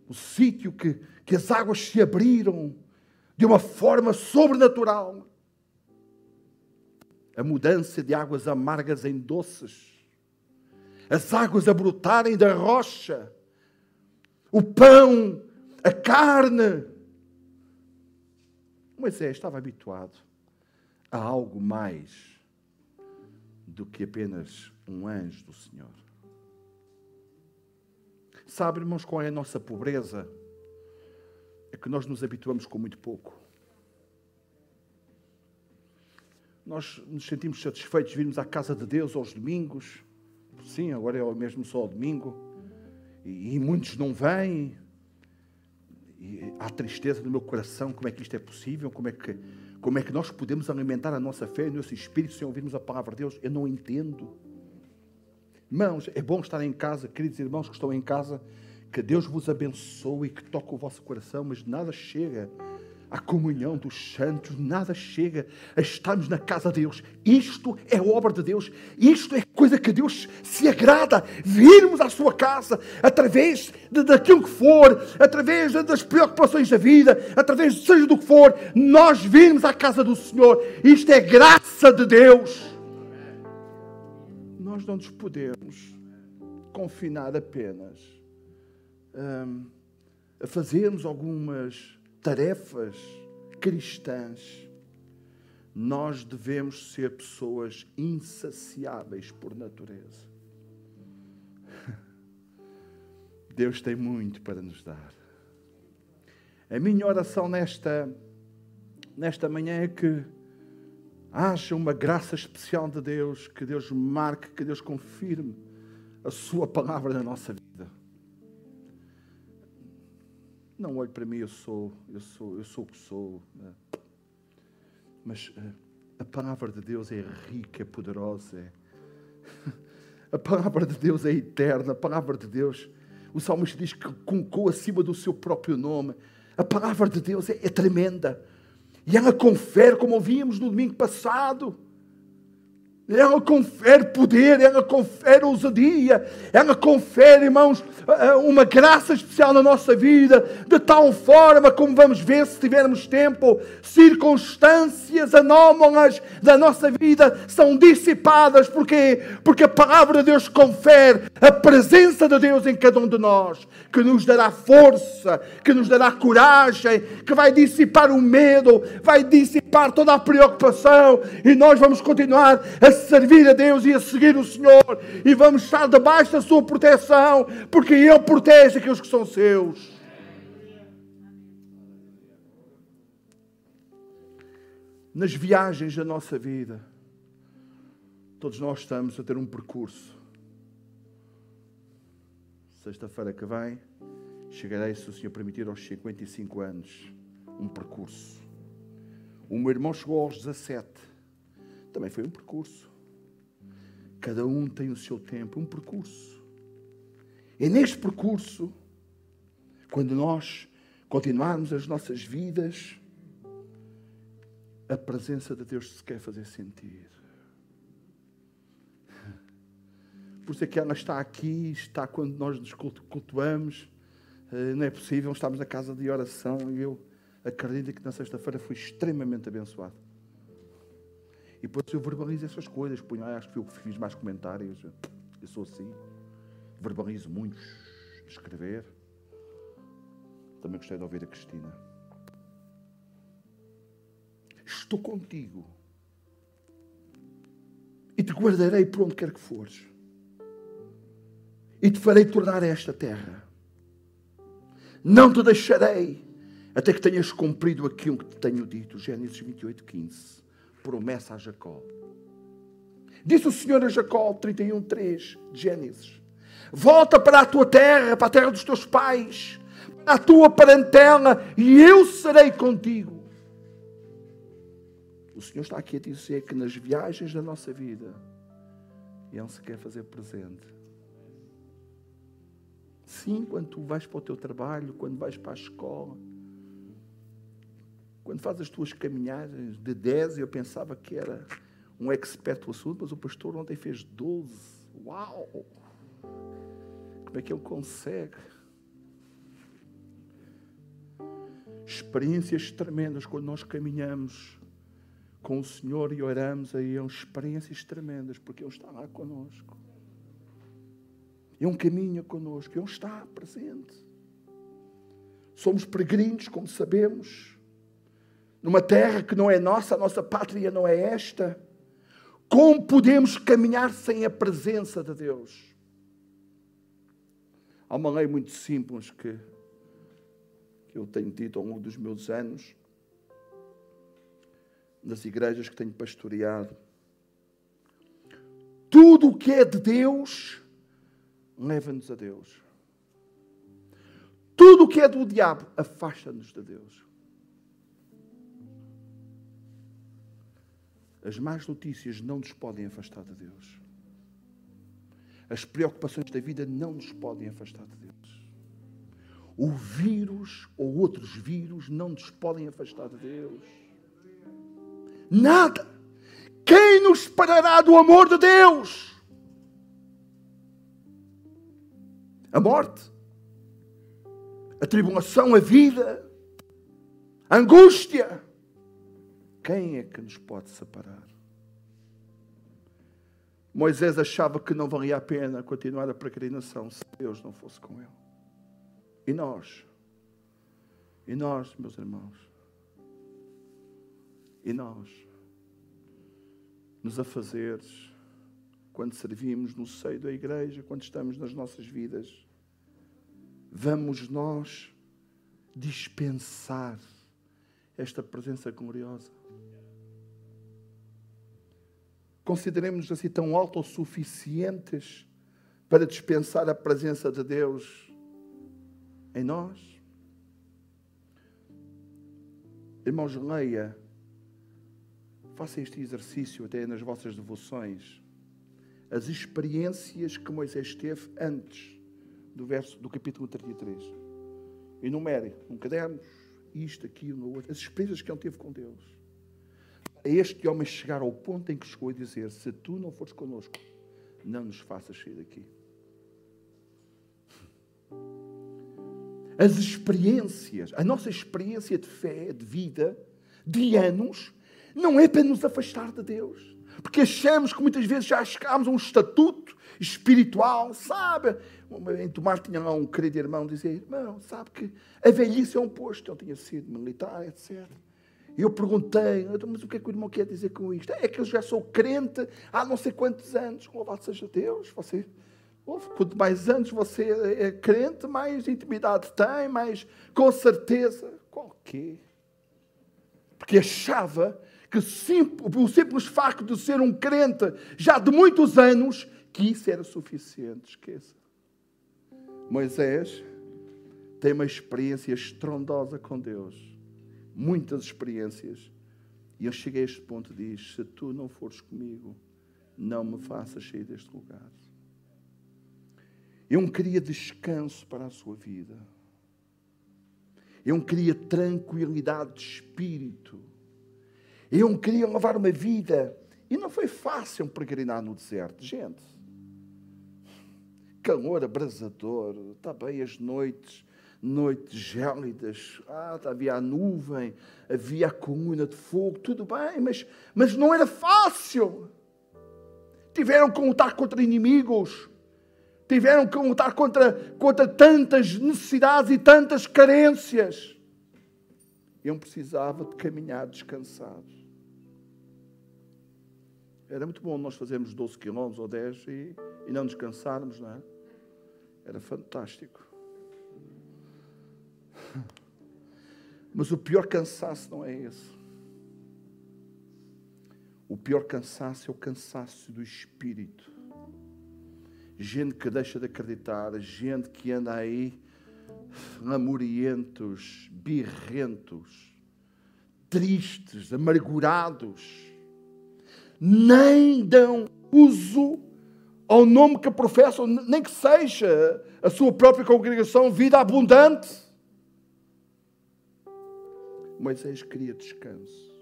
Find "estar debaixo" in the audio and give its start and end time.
175.64-176.32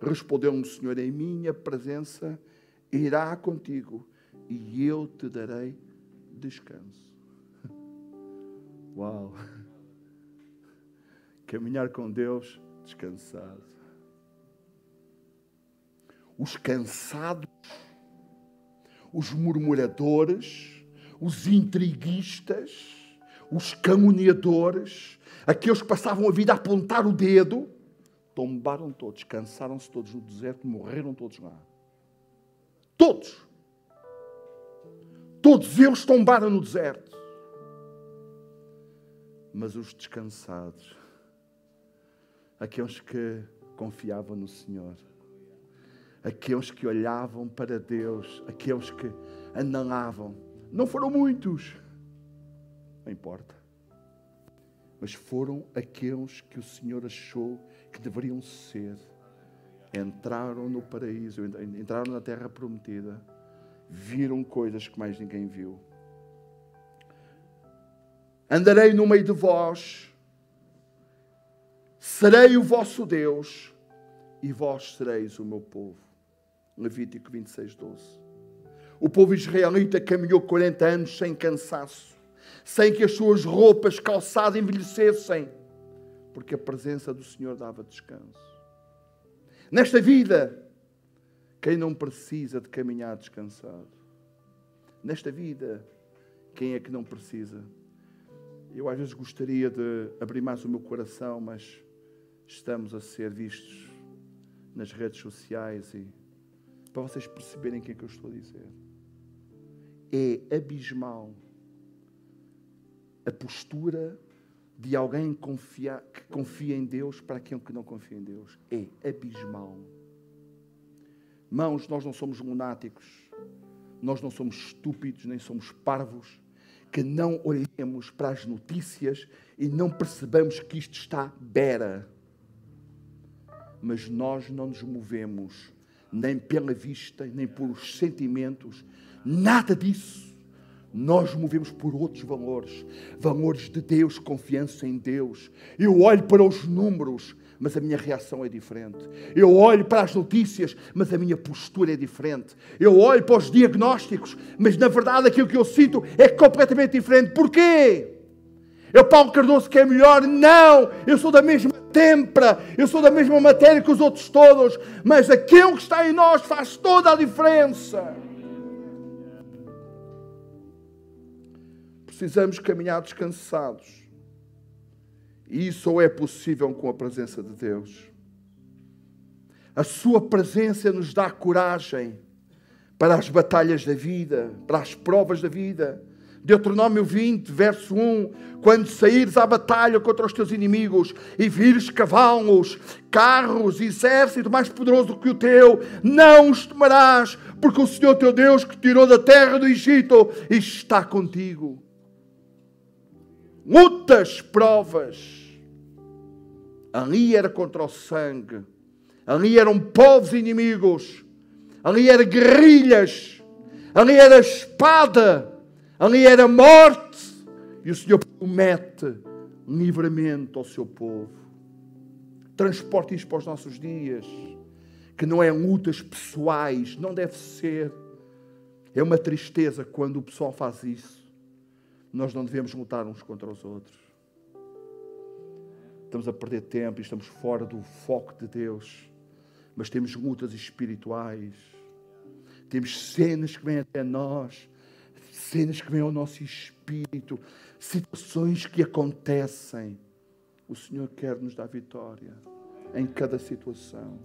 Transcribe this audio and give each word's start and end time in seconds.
Respondeu-me 0.00 0.62
o 0.62 0.66
Senhor: 0.66 0.98
Em 0.98 1.10
minha 1.10 1.52
presença 1.52 2.38
irá 2.90 3.36
contigo 3.36 4.06
e 4.48 4.84
eu 4.84 5.06
te 5.06 5.28
darei 5.28 5.76
descanso. 6.32 7.14
Uau! 8.96 9.34
Caminhar 11.46 11.88
com 11.90 12.10
Deus 12.10 12.60
descansado 12.84 13.68
os 16.38 16.56
cansados, 16.56 17.50
os 19.12 19.32
murmuradores, 19.32 20.84
os 21.20 21.48
intriguistas, 21.48 22.70
os 23.50 23.74
caluniadores, 23.74 25.18
aqueles 25.48 25.80
que 25.80 25.88
passavam 25.88 26.28
a 26.28 26.30
vida 26.30 26.52
a 26.52 26.56
apontar 26.56 27.06
o 27.06 27.12
dedo, 27.12 27.70
tombaram 28.34 28.92
todos, 28.92 29.24
cansaram-se 29.24 29.90
todos 29.90 30.12
no 30.14 30.20
deserto, 30.20 30.66
morreram 30.66 31.14
todos 31.14 31.38
lá. 31.38 31.58
Todos. 32.98 33.48
Todos 35.40 35.78
eles 35.78 36.04
tombaram 36.04 36.50
no 36.50 36.60
deserto. 36.60 37.16
Mas 39.54 39.74
os 39.74 39.94
descansados, 39.94 40.94
aqueles 42.60 43.00
que 43.00 43.42
confiavam 43.74 44.36
no 44.36 44.46
Senhor, 44.46 44.96
aqueles 46.22 46.70
que 46.70 46.86
olhavam 46.86 47.48
para 47.48 47.78
Deus, 47.80 48.44
aqueles 48.46 48.90
que 48.90 49.10
analavam. 49.54 50.36
Não 50.70 50.86
foram 50.86 51.10
muitos, 51.10 51.74
não 53.06 53.10
importa. 53.10 53.57
Mas 55.00 55.14
foram 55.14 55.64
aqueles 55.74 56.40
que 56.40 56.58
o 56.58 56.62
Senhor 56.62 57.04
achou 57.06 57.58
que 57.92 58.00
deveriam 58.00 58.40
ser. 58.42 58.96
Entraram 59.96 60.68
no 60.68 60.82
paraíso, 60.82 61.44
entraram 61.44 62.12
na 62.12 62.20
terra 62.20 62.48
prometida, 62.48 63.20
viram 63.88 64.44
coisas 64.44 64.86
que 64.86 64.98
mais 64.98 65.18
ninguém 65.18 65.46
viu. 65.46 65.78
Andarei 68.50 68.92
no 68.92 69.06
meio 69.06 69.24
de 69.24 69.32
vós, 69.32 70.12
serei 71.98 72.56
o 72.56 72.62
vosso 72.62 73.06
Deus 73.06 73.74
e 74.42 74.52
vós 74.52 74.96
sereis 74.96 75.38
o 75.38 75.44
meu 75.44 75.60
povo. 75.60 76.00
Levítico 76.76 77.30
26, 77.30 77.74
12. 77.74 78.04
O 79.00 79.08
povo 79.08 79.34
israelita 79.34 80.00
caminhou 80.00 80.40
40 80.40 80.86
anos 80.86 81.18
sem 81.18 81.34
cansaço, 81.34 82.17
sem 82.68 82.92
que 82.92 83.02
as 83.02 83.12
suas 83.12 83.46
roupas 83.46 83.98
calçadas 83.98 84.60
envelhecessem, 84.60 85.48
porque 86.34 86.54
a 86.54 86.58
presença 86.58 87.14
do 87.14 87.24
Senhor 87.24 87.56
dava 87.56 87.82
descanso. 87.82 88.46
Nesta 89.72 89.98
vida, 90.02 90.70
quem 91.62 91.78
não 91.78 91.94
precisa 91.94 92.60
de 92.60 92.68
caminhar 92.68 93.16
descansado? 93.16 93.88
Nesta 95.02 95.30
vida, 95.30 95.82
quem 96.54 96.74
é 96.74 96.78
que 96.78 96.90
não 96.90 97.02
precisa? 97.02 97.64
Eu 98.74 98.86
às 98.90 98.98
vezes 98.98 99.14
gostaria 99.14 99.70
de 99.70 100.10
abrir 100.20 100.42
mais 100.42 100.62
o 100.62 100.68
meu 100.68 100.80
coração, 100.80 101.40
mas 101.40 101.82
estamos 102.46 102.94
a 102.94 103.00
ser 103.00 103.30
vistos 103.30 103.90
nas 104.76 104.92
redes 104.92 105.18
sociais 105.20 105.94
e 105.94 106.06
para 106.92 107.00
vocês 107.00 107.26
perceberem 107.26 107.80
o 107.80 107.82
que 107.82 107.92
é 107.92 107.94
que 107.94 108.04
eu 108.04 108.08
estou 108.08 108.30
a 108.30 108.34
dizer. 108.34 108.66
É 110.12 110.54
abismal 110.54 111.34
a 113.28 113.32
postura 113.32 114.18
de 114.78 114.94
alguém 114.96 115.34
confia, 115.34 116.02
que 116.12 116.22
confia 116.24 116.76
em 116.76 116.84
Deus 116.84 117.20
para 117.20 117.36
aquele 117.36 117.60
que 117.60 117.72
não 117.72 117.82
confia 117.82 118.16
em 118.16 118.22
Deus. 118.22 118.58
É 118.70 118.86
abismal. 119.08 119.78
Mãos, 121.50 121.88
nós 121.88 122.04
não 122.04 122.12
somos 122.12 122.40
lunáticos, 122.40 123.06
nós 124.00 124.22
não 124.22 124.30
somos 124.30 124.56
estúpidos, 124.56 125.24
nem 125.24 125.38
somos 125.38 125.72
parvos, 125.72 126.40
que 126.92 127.02
não 127.02 127.40
olhemos 127.44 128.10
para 128.10 128.30
as 128.30 128.46
notícias 128.46 129.28
e 129.58 129.68
não 129.68 129.90
percebamos 129.90 130.60
que 130.60 130.78
isto 130.78 130.94
está 130.94 131.32
bera. 131.40 132.08
Mas 133.82 134.08
nós 134.08 134.48
não 134.48 134.68
nos 134.68 134.82
movemos 134.82 135.72
nem 136.12 136.38
pela 136.38 136.72
vista, 136.72 137.26
nem 137.26 137.46
pelos 137.46 137.98
sentimentos, 137.98 138.84
nada 139.24 139.74
disso. 139.76 140.37
Nós 140.92 141.34
movemos 141.34 141.70
por 141.70 141.94
outros 141.94 142.22
valores, 142.22 142.84
valores 143.18 143.68
de 143.68 143.80
Deus, 143.80 144.18
confiança 144.18 144.86
em 144.86 144.96
Deus. 144.96 145.50
Eu 145.78 146.00
olho 146.00 146.22
para 146.22 146.42
os 146.42 146.66
números, 146.66 147.36
mas 147.58 147.76
a 147.76 147.80
minha 147.80 147.96
reação 147.96 148.44
é 148.44 148.48
diferente. 148.48 148.98
Eu 149.34 149.54
olho 149.54 149.84
para 149.84 150.02
as 150.02 150.14
notícias, 150.14 150.74
mas 150.94 151.12
a 151.12 151.18
minha 151.18 151.36
postura 151.36 151.92
é 151.92 151.96
diferente. 151.96 152.56
Eu 152.80 152.98
olho 152.98 153.22
para 153.22 153.36
os 153.36 153.50
diagnósticos, 153.50 154.36
mas 154.56 154.76
na 154.76 154.88
verdade 154.88 155.28
aquilo 155.28 155.46
que 155.46 155.56
eu 155.56 155.64
sinto 155.64 156.02
é 156.16 156.28
completamente 156.28 156.92
diferente. 156.92 157.32
Porquê? 157.32 158.14
É 158.92 159.00
o 159.00 159.04
Paulo 159.04 159.32
Cardoso 159.32 159.68
que 159.68 159.78
é 159.78 159.84
melhor? 159.84 160.22
Não! 160.22 160.90
Eu 161.06 161.18
sou 161.18 161.30
da 161.30 161.42
mesma 161.42 161.72
tempra, 161.92 162.58
eu 162.78 162.86
sou 162.86 163.02
da 163.02 163.10
mesma 163.10 163.38
matéria 163.38 163.82
que 163.82 163.90
os 163.90 164.00
outros 164.00 164.30
todos, 164.30 164.78
mas 165.04 165.28
aquilo 165.28 165.76
que 165.76 165.82
está 165.82 166.08
em 166.08 166.12
nós 166.12 166.42
faz 166.42 166.76
toda 166.78 167.12
a 167.12 167.16
diferença. 167.16 168.16
Precisamos 172.18 172.58
caminhar 172.58 173.00
descansados. 173.00 173.86
E 175.48 175.68
isso 175.68 175.82
só 175.82 176.00
é 176.00 176.08
possível 176.08 176.74
com 176.74 176.88
a 176.88 176.92
presença 176.92 177.40
de 177.44 177.54
Deus. 177.54 178.10
A 179.74 179.84
Sua 179.84 180.20
presença 180.20 180.92
nos 180.92 181.14
dá 181.14 181.30
coragem 181.30 182.18
para 182.98 183.14
as 183.14 183.28
batalhas 183.28 183.84
da 183.84 183.94
vida, 183.94 184.50
para 184.66 184.80
as 184.80 184.96
provas 184.96 185.40
da 185.40 185.48
vida. 185.48 186.02
Deuteronômio 186.42 187.04
20, 187.04 187.52
verso 187.52 187.94
1: 187.94 188.32
Quando 188.62 188.88
saíres 188.88 189.36
à 189.36 189.46
batalha 189.46 190.00
contra 190.00 190.26
os 190.26 190.32
teus 190.32 190.50
inimigos 190.50 191.14
e 191.38 191.48
vires 191.48 191.88
cavalos, 191.88 192.80
carros, 193.12 193.80
exército 193.80 194.50
mais 194.50 194.68
poderoso 194.68 195.20
que 195.20 195.28
o 195.28 195.36
teu, 195.36 195.82
não 196.02 196.50
os 196.50 196.66
temerás, 196.66 197.38
porque 197.60 197.80
o 197.80 197.86
Senhor 197.86 198.16
teu 198.16 198.32
Deus 198.32 198.64
que 198.64 198.76
te 198.76 198.88
tirou 198.88 199.06
da 199.06 199.20
terra 199.20 199.56
do 199.56 199.68
Egito 199.68 200.32
está 200.50 201.04
contigo. 201.04 201.86
Lutas, 203.68 204.40
provas. 204.40 205.46
Ali 206.92 207.36
era 207.36 207.50
contra 207.50 207.84
o 207.84 207.88
sangue, 207.88 208.64
ali 209.26 209.58
eram 209.58 209.78
povos 209.78 210.32
inimigos, 210.32 211.22
ali 211.84 212.08
eram 212.08 212.24
guerrilhas, 212.24 213.42
ali 213.94 214.14
era 214.14 214.38
espada 214.38 215.58
Ali 215.98 216.26
era 216.26 216.46
morte. 216.46 217.18
E 217.84 217.90
o 217.90 217.94
Senhor 217.94 218.18
promete 218.18 219.16
livramento 219.66 220.58
ao 220.58 220.64
seu 220.64 220.86
povo. 220.86 221.28
Transporte 222.56 223.14
isto 223.14 223.26
para 223.26 223.38
os 223.38 223.46
nossos 223.46 223.78
dias. 223.78 224.24
Que 225.16 225.26
não 225.26 225.42
é 225.42 225.50
lutas 225.50 226.00
pessoais, 226.00 226.96
não 226.96 227.12
deve 227.12 227.36
ser. 227.36 227.92
É 228.94 229.02
uma 229.02 229.18
tristeza 229.18 229.84
quando 229.84 230.18
o 230.18 230.22
pessoal 230.22 230.52
faz 230.52 230.84
isso. 230.84 231.27
Nós 232.12 232.32
não 232.34 232.44
devemos 232.44 232.74
lutar 232.74 233.06
uns 233.06 233.22
contra 233.22 233.48
os 233.48 233.64
outros. 233.64 233.96
Estamos 236.04 236.26
a 236.26 236.32
perder 236.32 236.62
tempo 236.62 237.00
e 237.00 237.02
estamos 237.02 237.26
fora 237.26 237.66
do 237.66 237.82
foco 237.82 238.34
de 238.38 238.48
Deus. 238.48 239.10
Mas 239.76 239.90
temos 239.90 240.14
lutas 240.14 240.52
espirituais. 240.52 241.54
Temos 242.68 243.12
cenas 243.12 243.56
que 243.56 243.64
vêm 243.64 243.78
até 243.78 244.02
nós 244.02 244.68
cenas 245.38 245.80
que 245.80 245.90
vêm 245.90 246.00
ao 246.00 246.12
nosso 246.12 246.42
espírito, 246.42 247.38
situações 247.78 248.66
que 248.66 248.82
acontecem. 248.82 249.98
O 250.68 250.74
Senhor 250.74 251.08
quer 251.08 251.36
nos 251.36 251.54
dar 251.54 251.66
vitória 251.66 252.34
em 252.94 253.06
cada 253.06 253.38
situação. 253.38 254.18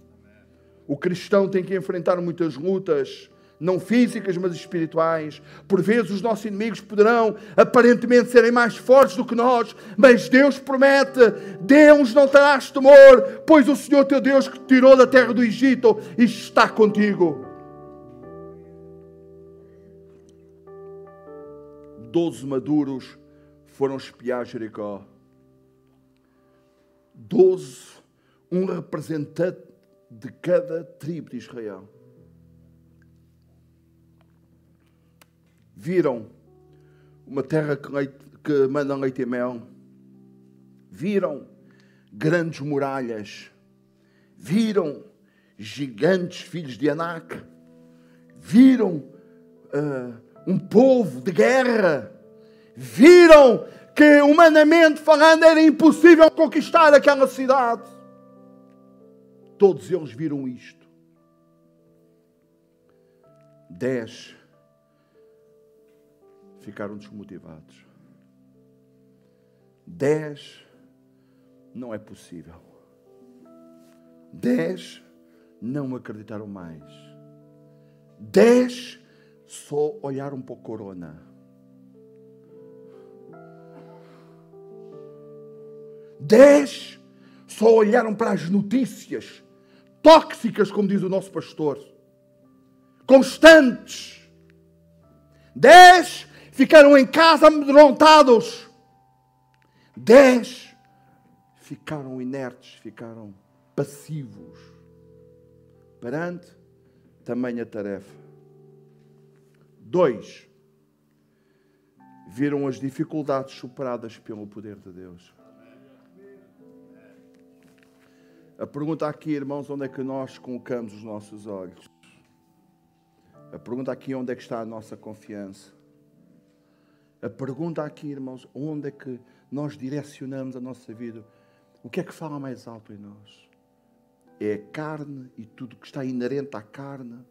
O 0.86 0.96
cristão 0.96 1.48
tem 1.48 1.64
que 1.64 1.74
enfrentar 1.74 2.20
muitas 2.20 2.56
lutas, 2.56 3.30
não 3.58 3.80
físicas, 3.80 4.36
mas 4.36 4.54
espirituais. 4.54 5.40
Por 5.66 5.80
vezes 5.80 6.10
os 6.10 6.22
nossos 6.22 6.44
inimigos 6.44 6.80
poderão 6.80 7.36
aparentemente 7.56 8.30
serem 8.30 8.50
mais 8.50 8.76
fortes 8.76 9.16
do 9.16 9.24
que 9.24 9.34
nós, 9.34 9.74
mas 9.96 10.28
Deus 10.28 10.58
promete: 10.58 11.20
Deus 11.60 12.12
não 12.12 12.28
terás 12.28 12.70
temor, 12.70 13.42
pois 13.46 13.68
o 13.68 13.76
Senhor 13.76 14.04
teu 14.04 14.20
Deus 14.20 14.48
que 14.48 14.58
te 14.58 14.66
tirou 14.66 14.96
da 14.96 15.06
terra 15.06 15.32
do 15.32 15.42
Egito 15.42 15.98
está 16.18 16.68
contigo. 16.68 17.54
doze 22.14 22.46
maduros 22.46 23.18
foram 23.66 23.96
espiar 23.96 24.46
Jericó. 24.46 25.04
Doze, 27.12 27.88
um 28.52 28.66
representante 28.66 29.58
de 30.08 30.30
cada 30.30 30.84
tribo 30.84 31.30
de 31.30 31.38
Israel. 31.38 31.88
Viram 35.76 36.30
uma 37.26 37.42
terra 37.42 37.76
que, 37.76 37.90
leite, 37.90 38.14
que 38.42 38.66
manda 38.68 38.94
leite 38.96 39.22
e 39.22 39.26
mel. 39.26 39.62
Viram 40.90 41.46
grandes 42.12 42.60
muralhas. 42.60 43.50
Viram 44.36 45.04
gigantes 45.58 46.42
filhos 46.42 46.78
de 46.78 46.88
Anak. 46.88 47.42
Viram 48.38 48.96
uh, 48.96 50.24
um 50.46 50.58
povo 50.58 51.20
de 51.20 51.32
guerra, 51.32 52.12
viram 52.76 53.66
que, 53.94 54.20
humanamente 54.22 55.00
falando, 55.00 55.44
era 55.44 55.62
impossível 55.62 56.30
conquistar 56.30 56.92
aquela 56.92 57.26
cidade. 57.26 57.88
Todos 59.56 59.90
eles 59.90 60.12
viram 60.12 60.46
isto. 60.46 60.84
Dez 63.70 64.36
ficaram 66.64 66.96
desmotivados. 66.96 67.86
Dez 69.86 70.64
não 71.74 71.92
é 71.92 71.98
possível. 71.98 72.60
Dez 74.32 75.02
não 75.60 75.94
acreditaram 75.94 76.46
mais. 76.46 76.82
Dez 78.18 78.98
só 79.46 79.96
olharam 80.02 80.40
para 80.40 80.54
o 80.54 80.56
corona. 80.56 81.22
Dez 86.18 86.98
só 87.46 87.72
olharam 87.72 88.14
para 88.14 88.32
as 88.32 88.48
notícias 88.48 89.44
tóxicas, 90.02 90.70
como 90.70 90.88
diz 90.88 91.02
o 91.02 91.08
nosso 91.08 91.30
pastor, 91.30 91.78
constantes. 93.06 94.22
Dez 95.54 96.26
ficaram 96.54 96.96
em 96.96 97.04
casa 97.04 97.48
amedrontados. 97.48 98.70
Dez 99.96 100.72
ficaram 101.56 102.22
inertes, 102.22 102.74
ficaram 102.74 103.34
passivos 103.74 104.56
perante 106.00 106.46
tamanha 107.24 107.66
tarefa. 107.66 108.14
Dois, 109.80 110.48
viram 112.28 112.68
as 112.68 112.78
dificuldades 112.78 113.54
superadas 113.54 114.16
pelo 114.18 114.46
poder 114.46 114.76
de 114.76 114.92
Deus. 114.92 115.34
A 118.56 118.66
pergunta 118.66 119.08
aqui, 119.08 119.32
irmãos, 119.32 119.68
onde 119.68 119.86
é 119.86 119.88
que 119.88 120.04
nós 120.04 120.38
colocamos 120.38 120.94
os 120.94 121.02
nossos 121.02 121.48
olhos? 121.48 121.90
A 123.52 123.58
pergunta 123.58 123.90
aqui, 123.90 124.14
onde 124.14 124.32
é 124.32 124.36
que 124.36 124.42
está 124.42 124.60
a 124.60 124.64
nossa 124.64 124.96
confiança? 124.96 125.83
A 127.24 127.30
pergunta 127.30 127.82
aqui, 127.82 128.08
irmãos, 128.08 128.46
onde 128.54 128.88
é 128.88 128.90
que 128.90 129.18
nós 129.50 129.78
direcionamos 129.78 130.56
a 130.56 130.60
nossa 130.60 130.92
vida? 130.92 131.26
O 131.82 131.88
que 131.88 132.00
é 132.00 132.04
que 132.04 132.12
fala 132.12 132.38
mais 132.38 132.68
alto 132.68 132.92
em 132.92 132.98
nós? 132.98 133.48
É 134.38 134.52
a 134.52 134.66
carne 134.66 135.32
e 135.34 135.46
tudo 135.46 135.74
que 135.74 135.86
está 135.86 136.04
inerente 136.04 136.54
à 136.54 136.60
carne? 136.60 137.24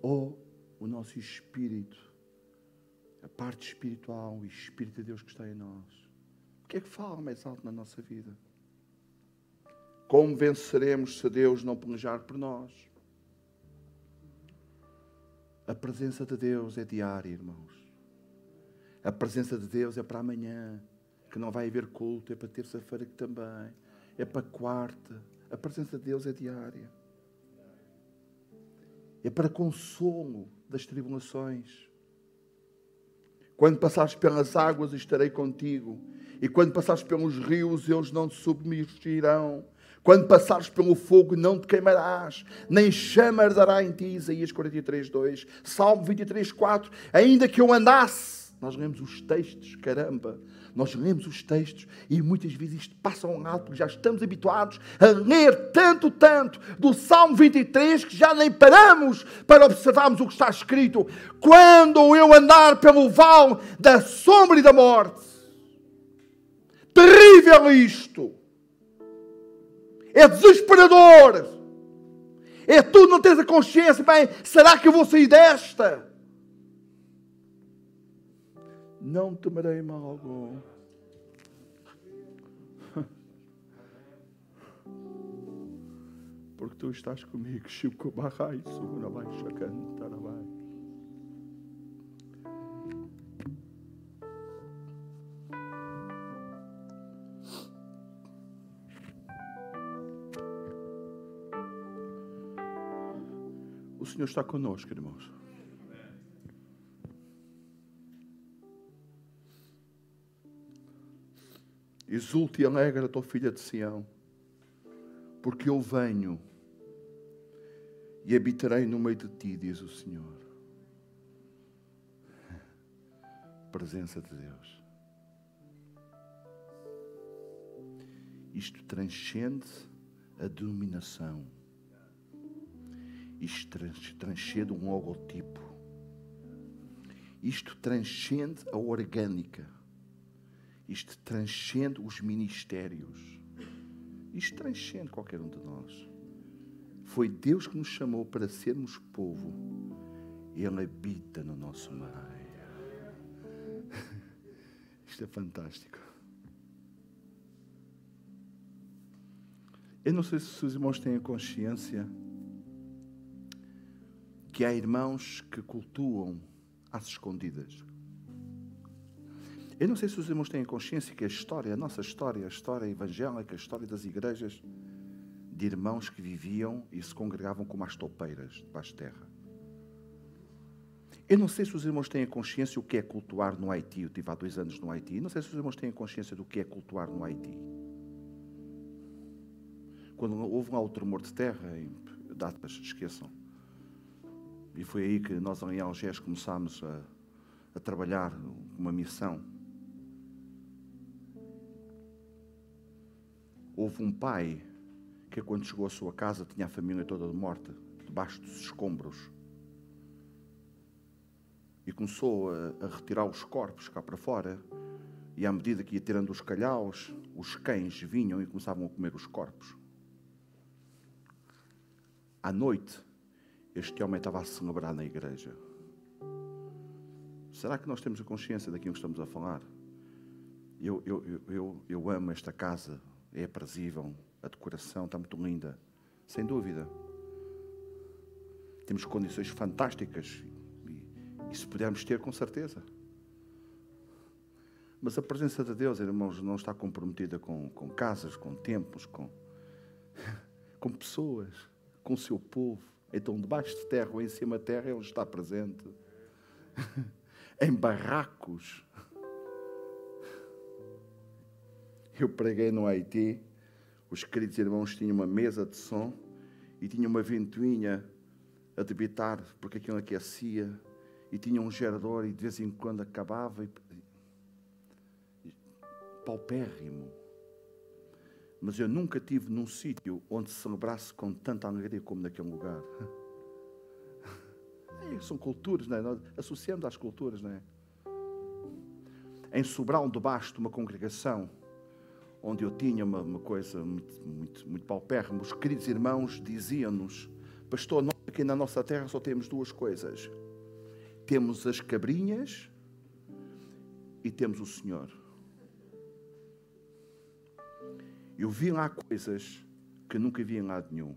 Ou 0.00 0.38
o 0.78 0.86
nosso 0.86 1.18
espírito, 1.18 2.14
a 3.24 3.28
parte 3.28 3.66
espiritual, 3.66 4.38
o 4.38 4.46
Espírito 4.46 4.94
de 4.98 5.02
Deus 5.02 5.20
que 5.20 5.32
está 5.32 5.48
em 5.48 5.54
nós. 5.54 6.08
O 6.62 6.68
que 6.68 6.76
é 6.76 6.80
que 6.80 6.88
fala 6.88 7.20
mais 7.20 7.44
alto 7.44 7.64
na 7.64 7.72
nossa 7.72 8.00
vida? 8.00 8.38
Como 10.06 10.36
venceremos 10.36 11.18
se 11.18 11.28
Deus 11.28 11.64
não 11.64 11.74
planejar 11.74 12.20
por 12.20 12.38
nós? 12.38 12.72
A 15.66 15.74
presença 15.74 16.24
de 16.24 16.36
Deus 16.36 16.78
é 16.78 16.84
diária, 16.84 17.30
irmãos. 17.30 17.79
A 19.02 19.10
presença 19.10 19.58
de 19.58 19.66
Deus 19.66 19.96
é 19.96 20.02
para 20.02 20.18
amanhã, 20.18 20.80
que 21.30 21.38
não 21.38 21.50
vai 21.50 21.68
haver 21.68 21.86
culto, 21.86 22.32
é 22.32 22.36
para 22.36 22.48
terça-feira 22.48 23.06
que 23.06 23.12
também, 23.12 23.72
é 24.18 24.24
para 24.24 24.42
quarta. 24.42 25.22
A 25.50 25.56
presença 25.56 25.98
de 25.98 26.04
Deus 26.04 26.26
é 26.26 26.32
diária. 26.32 26.90
É 29.24 29.30
para 29.30 29.48
consolo 29.48 30.48
das 30.68 30.84
tribulações. 30.84 31.88
Quando 33.56 33.78
passares 33.78 34.14
pelas 34.14 34.54
águas, 34.56 34.92
estarei 34.92 35.30
contigo. 35.30 35.98
E 36.40 36.48
quando 36.48 36.72
passares 36.72 37.02
pelos 37.02 37.36
rios, 37.38 37.88
eles 37.88 38.12
não 38.12 38.28
te 38.28 38.34
submergirão. 38.34 39.64
Quando 40.02 40.26
passares 40.26 40.68
pelo 40.70 40.94
fogo, 40.94 41.36
não 41.36 41.58
te 41.58 41.66
queimarás, 41.66 42.44
nem 42.70 42.90
chama 42.90 43.42
arderá 43.42 43.82
em 43.82 43.92
ti. 43.92 44.06
Isaías 44.06 44.50
43, 44.50 45.10
2. 45.10 45.46
Salmo 45.62 46.04
23, 46.04 46.52
4. 46.52 46.90
Ainda 47.12 47.46
que 47.46 47.60
eu 47.60 47.70
andasse 47.72 48.49
Nós 48.60 48.76
lemos 48.76 49.00
os 49.00 49.22
textos, 49.22 49.74
caramba. 49.76 50.38
Nós 50.76 50.94
lemos 50.94 51.26
os 51.26 51.42
textos 51.42 51.86
e 52.10 52.20
muitas 52.20 52.52
vezes 52.52 52.82
isto 52.82 52.96
passa 52.96 53.26
ao 53.26 53.38
lado 53.38 53.64
porque 53.64 53.78
já 53.78 53.86
estamos 53.86 54.22
habituados 54.22 54.78
a 55.00 55.06
ler 55.06 55.70
tanto, 55.72 56.10
tanto 56.10 56.60
do 56.78 56.92
Salmo 56.92 57.34
23 57.34 58.04
que 58.04 58.16
já 58.16 58.34
nem 58.34 58.50
paramos 58.50 59.24
para 59.46 59.64
observarmos 59.64 60.20
o 60.20 60.26
que 60.26 60.34
está 60.34 60.50
escrito. 60.50 61.06
Quando 61.40 62.14
eu 62.14 62.34
andar 62.34 62.76
pelo 62.76 63.08
vale 63.08 63.56
da 63.78 64.00
sombra 64.02 64.58
e 64.58 64.62
da 64.62 64.72
morte. 64.72 65.26
Terrível 66.92 67.70
isto. 67.72 68.34
É 70.12 70.28
desesperador. 70.28 71.48
É 72.66 72.82
tu 72.82 73.06
não 73.06 73.20
tens 73.20 73.38
a 73.38 73.44
consciência, 73.44 74.04
bem, 74.04 74.28
será 74.44 74.78
que 74.78 74.86
eu 74.86 74.92
vou 74.92 75.04
sair 75.04 75.26
desta? 75.26 76.09
Não 79.00 79.34
temerei 79.34 79.80
mal 79.82 80.04
algum. 80.04 80.58
Porque 86.56 86.76
tu 86.76 86.90
estás 86.90 87.24
comigo, 87.24 87.68
Chico 87.68 88.10
Barrai, 88.10 88.60
Surabai, 88.64 89.26
Shakantarabai. 89.38 90.46
O 103.98 104.06
Senhor 104.06 104.24
está 104.24 104.42
conosco, 104.42 104.92
irmãos. 104.92 105.39
Exulte 112.10 112.62
e 112.62 112.64
alegra 112.66 113.08
tua 113.08 113.22
filha 113.22 113.52
de 113.52 113.60
Sião, 113.60 114.04
porque 115.40 115.70
eu 115.70 115.80
venho 115.80 116.40
e 118.24 118.34
habitarei 118.34 118.84
no 118.84 118.98
meio 118.98 119.14
de 119.14 119.28
ti, 119.28 119.56
diz 119.56 119.80
o 119.80 119.88
Senhor. 119.88 120.34
Presença 123.70 124.20
de 124.20 124.34
Deus. 124.34 124.82
Isto 128.54 128.82
transcende 128.86 129.68
a 130.40 130.48
dominação. 130.48 131.46
Isto 133.40 133.78
transcende 134.18 134.72
um 134.72 134.90
logotipo. 134.90 135.60
Isto 137.40 137.76
transcende 137.76 138.64
a 138.72 138.76
orgânica 138.76 139.79
isto 140.90 141.16
transcende 141.18 142.00
os 142.00 142.20
ministérios. 142.20 143.40
Isto 144.34 144.56
transcende 144.56 145.08
qualquer 145.08 145.40
um 145.40 145.48
de 145.48 145.60
nós. 145.60 146.10
Foi 147.04 147.28
Deus 147.28 147.68
que 147.68 147.78
nos 147.78 147.86
chamou 147.86 148.24
para 148.24 148.48
sermos 148.48 148.98
povo. 149.12 149.54
Ele 150.56 150.82
habita 150.82 151.44
no 151.44 151.56
nosso 151.56 151.92
meio. 151.92 152.10
Isto 155.06 155.22
é 155.22 155.26
fantástico. 155.28 155.98
Eu 160.04 160.12
não 160.12 160.24
sei 160.24 160.40
se 160.40 160.66
os 160.66 160.74
irmãos 160.74 160.98
têm 160.98 161.14
a 161.14 161.20
consciência 161.20 162.08
que 164.52 164.64
há 164.64 164.74
irmãos 164.74 165.40
que 165.52 165.62
cultuam 165.62 166.40
às 166.90 167.06
escondidas. 167.06 167.89
Eu 169.80 169.88
não 169.88 169.96
sei 169.96 170.10
se 170.10 170.20
os 170.20 170.28
irmãos 170.28 170.50
têm 170.50 170.62
consciência 170.62 171.14
que 171.14 171.24
a 171.24 171.26
história, 171.26 171.72
a 171.72 171.76
nossa 171.76 172.02
história, 172.02 172.44
a 172.44 172.48
história 172.48 172.84
evangélica, 172.86 173.54
a 173.54 173.56
história 173.56 173.86
das 173.86 174.04
igrejas, 174.04 174.62
de 175.50 175.64
irmãos 175.64 176.10
que 176.10 176.20
viviam 176.20 176.84
e 176.92 177.02
se 177.02 177.14
congregavam 177.14 177.64
como 177.64 177.82
as 177.82 177.96
topeiras 177.96 178.52
debaixo 178.52 178.90
de 178.90 178.96
terra. 178.96 179.26
Eu 181.26 181.38
não 181.38 181.48
sei 181.48 181.64
se 181.64 181.74
os 181.74 181.86
irmãos 181.86 182.10
têm 182.10 182.26
consciência 182.26 182.78
o 182.78 182.82
que 182.82 182.98
é 182.98 183.02
cultuar 183.02 183.58
no 183.58 183.70
Haiti. 183.70 184.02
Eu 184.02 184.08
estive 184.08 184.30
há 184.30 184.34
dois 184.34 184.58
anos 184.58 184.78
no 184.78 184.90
Haiti. 184.90 185.16
Eu 185.16 185.22
não 185.22 185.30
sei 185.30 185.40
se 185.40 185.48
os 185.48 185.54
irmãos 185.54 185.76
têm 185.76 185.90
consciência 185.90 186.36
do 186.36 186.44
que 186.44 186.60
é 186.60 186.64
cultuar 186.64 187.08
no 187.08 187.24
Haiti. 187.24 187.56
Quando 190.14 190.34
houve 190.34 190.72
lá 190.72 190.80
o 190.80 190.90
tremor 190.90 191.22
de 191.22 191.32
terra, 191.32 191.78
em 191.78 191.90
datas, 192.36 192.72
esqueçam. 192.82 193.30
E 194.74 194.84
foi 194.84 195.04
aí 195.04 195.20
que 195.20 195.32
nós 195.40 195.62
em 195.62 195.80
Algés 195.80 196.18
começámos 196.18 196.82
a, 196.84 197.00
a 197.74 197.80
trabalhar 197.80 198.30
uma 198.78 198.92
missão 198.92 199.40
Houve 203.76 204.02
um 204.02 204.12
pai 204.12 204.62
que, 205.30 205.40
quando 205.40 205.64
chegou 205.64 205.86
à 205.86 205.90
sua 205.90 206.12
casa, 206.12 206.44
tinha 206.44 206.66
a 206.66 206.68
família 206.68 207.04
toda 207.04 207.26
morta, 207.32 207.74
debaixo 208.04 208.40
dos 208.40 208.60
escombros. 208.60 209.30
E 211.86 211.92
começou 211.92 212.50
a, 212.50 212.74
a 212.84 212.86
retirar 212.88 213.24
os 213.24 213.44
corpos 213.44 213.88
cá 213.88 214.02
para 214.02 214.16
fora. 214.16 214.60
E 215.36 215.46
à 215.46 215.52
medida 215.52 215.82
que 215.82 215.94
ia 215.94 216.00
tirando 216.00 216.30
os 216.30 216.40
calhaus, 216.40 217.14
os 217.34 217.56
cães 217.56 218.02
vinham 218.02 218.42
e 218.42 218.46
começavam 218.46 218.86
a 218.86 218.88
comer 218.88 219.14
os 219.14 219.26
corpos. 219.26 219.74
À 222.42 222.52
noite, 222.52 223.02
este 223.74 224.02
homem 224.02 224.18
estava 224.18 224.40
a 224.40 224.44
celebrar 224.44 224.92
na 224.92 225.04
igreja. 225.04 225.56
Será 227.52 227.78
que 227.78 227.88
nós 227.88 228.00
temos 228.00 228.20
a 228.20 228.24
consciência 228.24 228.70
daquilo 228.72 228.94
que 228.94 228.98
estamos 228.98 229.20
a 229.20 229.26
falar? 229.26 229.60
Eu, 230.80 231.02
eu, 231.04 231.42
eu, 231.48 231.82
eu 231.88 232.10
amo 232.10 232.30
esta 232.30 232.52
casa, 232.52 233.00
é 233.32 233.44
aprazível, 233.44 234.14
a 234.42 234.48
decoração 234.48 235.04
está 235.04 235.18
muito 235.18 235.36
linda, 235.36 235.78
sem 236.26 236.44
dúvida. 236.44 236.88
Temos 238.86 239.04
condições 239.04 239.48
fantásticas 239.48 240.42
e, 240.88 241.52
e 241.52 241.56
se 241.56 241.66
pudermos 241.66 242.04
ter, 242.04 242.18
com 242.18 242.32
certeza. 242.32 242.82
Mas 245.02 245.16
a 245.16 245.22
presença 245.22 245.64
de 245.64 245.74
Deus, 245.74 245.98
irmãos, 245.98 246.42
não 246.42 246.56
está 246.56 246.74
comprometida 246.74 247.38
com, 247.38 247.70
com 247.70 247.88
casas, 247.88 248.36
com 248.36 248.54
tempos, 248.54 249.06
com, 249.06 249.30
com 250.78 250.90
pessoas, 250.90 251.70
com 252.02 252.14
o 252.14 252.18
seu 252.18 252.38
povo. 252.38 252.82
Então, 253.12 253.36
debaixo 253.36 253.74
de 253.76 253.86
terra 253.86 254.10
ou 254.12 254.20
em 254.20 254.28
cima 254.28 254.58
da 254.58 254.64
terra, 254.64 254.90
Ele 254.90 255.00
está 255.00 255.24
presente. 255.24 255.84
em 257.60 257.72
barracos, 257.72 258.84
Eu 262.20 262.28
preguei 262.28 262.70
no 262.70 262.86
Haiti, 262.86 263.40
os 264.10 264.24
queridos 264.24 264.58
irmãos 264.58 264.94
tinham 264.94 265.14
uma 265.14 265.26
mesa 265.26 265.64
de 265.64 265.74
som 265.74 266.12
e 266.78 266.86
tinha 266.86 267.08
uma 267.08 267.22
ventoinha 267.22 268.04
a 268.76 268.82
debitar, 268.82 269.42
porque 269.58 269.78
aquilo 269.78 269.96
aquecia, 269.96 270.70
e 271.32 271.38
tinha 271.38 271.62
um 271.62 271.70
gerador 271.70 272.26
e 272.26 272.32
de 272.32 272.42
vez 272.42 272.60
em 272.60 272.70
quando 272.70 273.00
acabava. 273.00 273.64
E... 273.64 273.70
Paupérrimo. 276.26 277.10
Mas 278.60 278.78
eu 278.78 278.86
nunca 278.86 279.18
tive 279.18 279.50
num 279.50 279.66
sítio 279.66 280.22
onde 280.28 280.50
se 280.50 280.56
celebrasse 280.56 281.14
com 281.14 281.32
tanta 281.32 281.68
alegria 281.68 282.02
como 282.02 282.20
naquele 282.20 282.50
lugar. 282.50 282.82
É, 285.02 285.18
são 285.18 285.38
culturas, 285.38 285.86
não 285.86 285.96
é? 285.96 286.02
Nós 286.02 286.20
associamos 286.36 286.84
às 286.84 286.94
culturas, 286.94 287.40
não 287.40 287.50
é? 287.50 287.62
Em 289.50 289.64
Sobral, 289.64 290.10
debaixo 290.10 290.52
de 290.52 290.58
uma 290.58 290.68
congregação, 290.68 291.48
onde 292.42 292.64
eu 292.64 292.70
tinha 292.70 293.04
uma, 293.04 293.20
uma 293.20 293.38
coisa 293.38 293.84
muito, 293.84 294.26
muito, 294.26 294.68
muito 294.68 294.84
paupérrima, 294.84 295.42
os 295.42 295.52
queridos 295.52 295.88
irmãos 295.88 296.40
diziam-nos: 296.42 297.28
Pastor, 297.68 298.02
nós 298.02 298.14
aqui 298.26 298.44
na 298.44 298.56
nossa 298.56 298.82
terra 298.82 299.06
só 299.08 299.20
temos 299.20 299.48
duas 299.48 299.70
coisas: 299.72 300.30
temos 301.26 301.66
as 301.66 301.80
cabrinhas 301.80 302.70
e 304.24 304.30
temos 304.30 304.60
o 304.60 304.66
Senhor. 304.66 305.10
Eu 308.38 308.48
vi 308.48 308.70
lá 308.70 308.88
coisas 308.88 309.64
que 310.08 310.18
nunca 310.18 310.42
vi 310.42 310.56
em 310.56 310.62
lado 310.62 310.88
nenhum. 310.90 311.14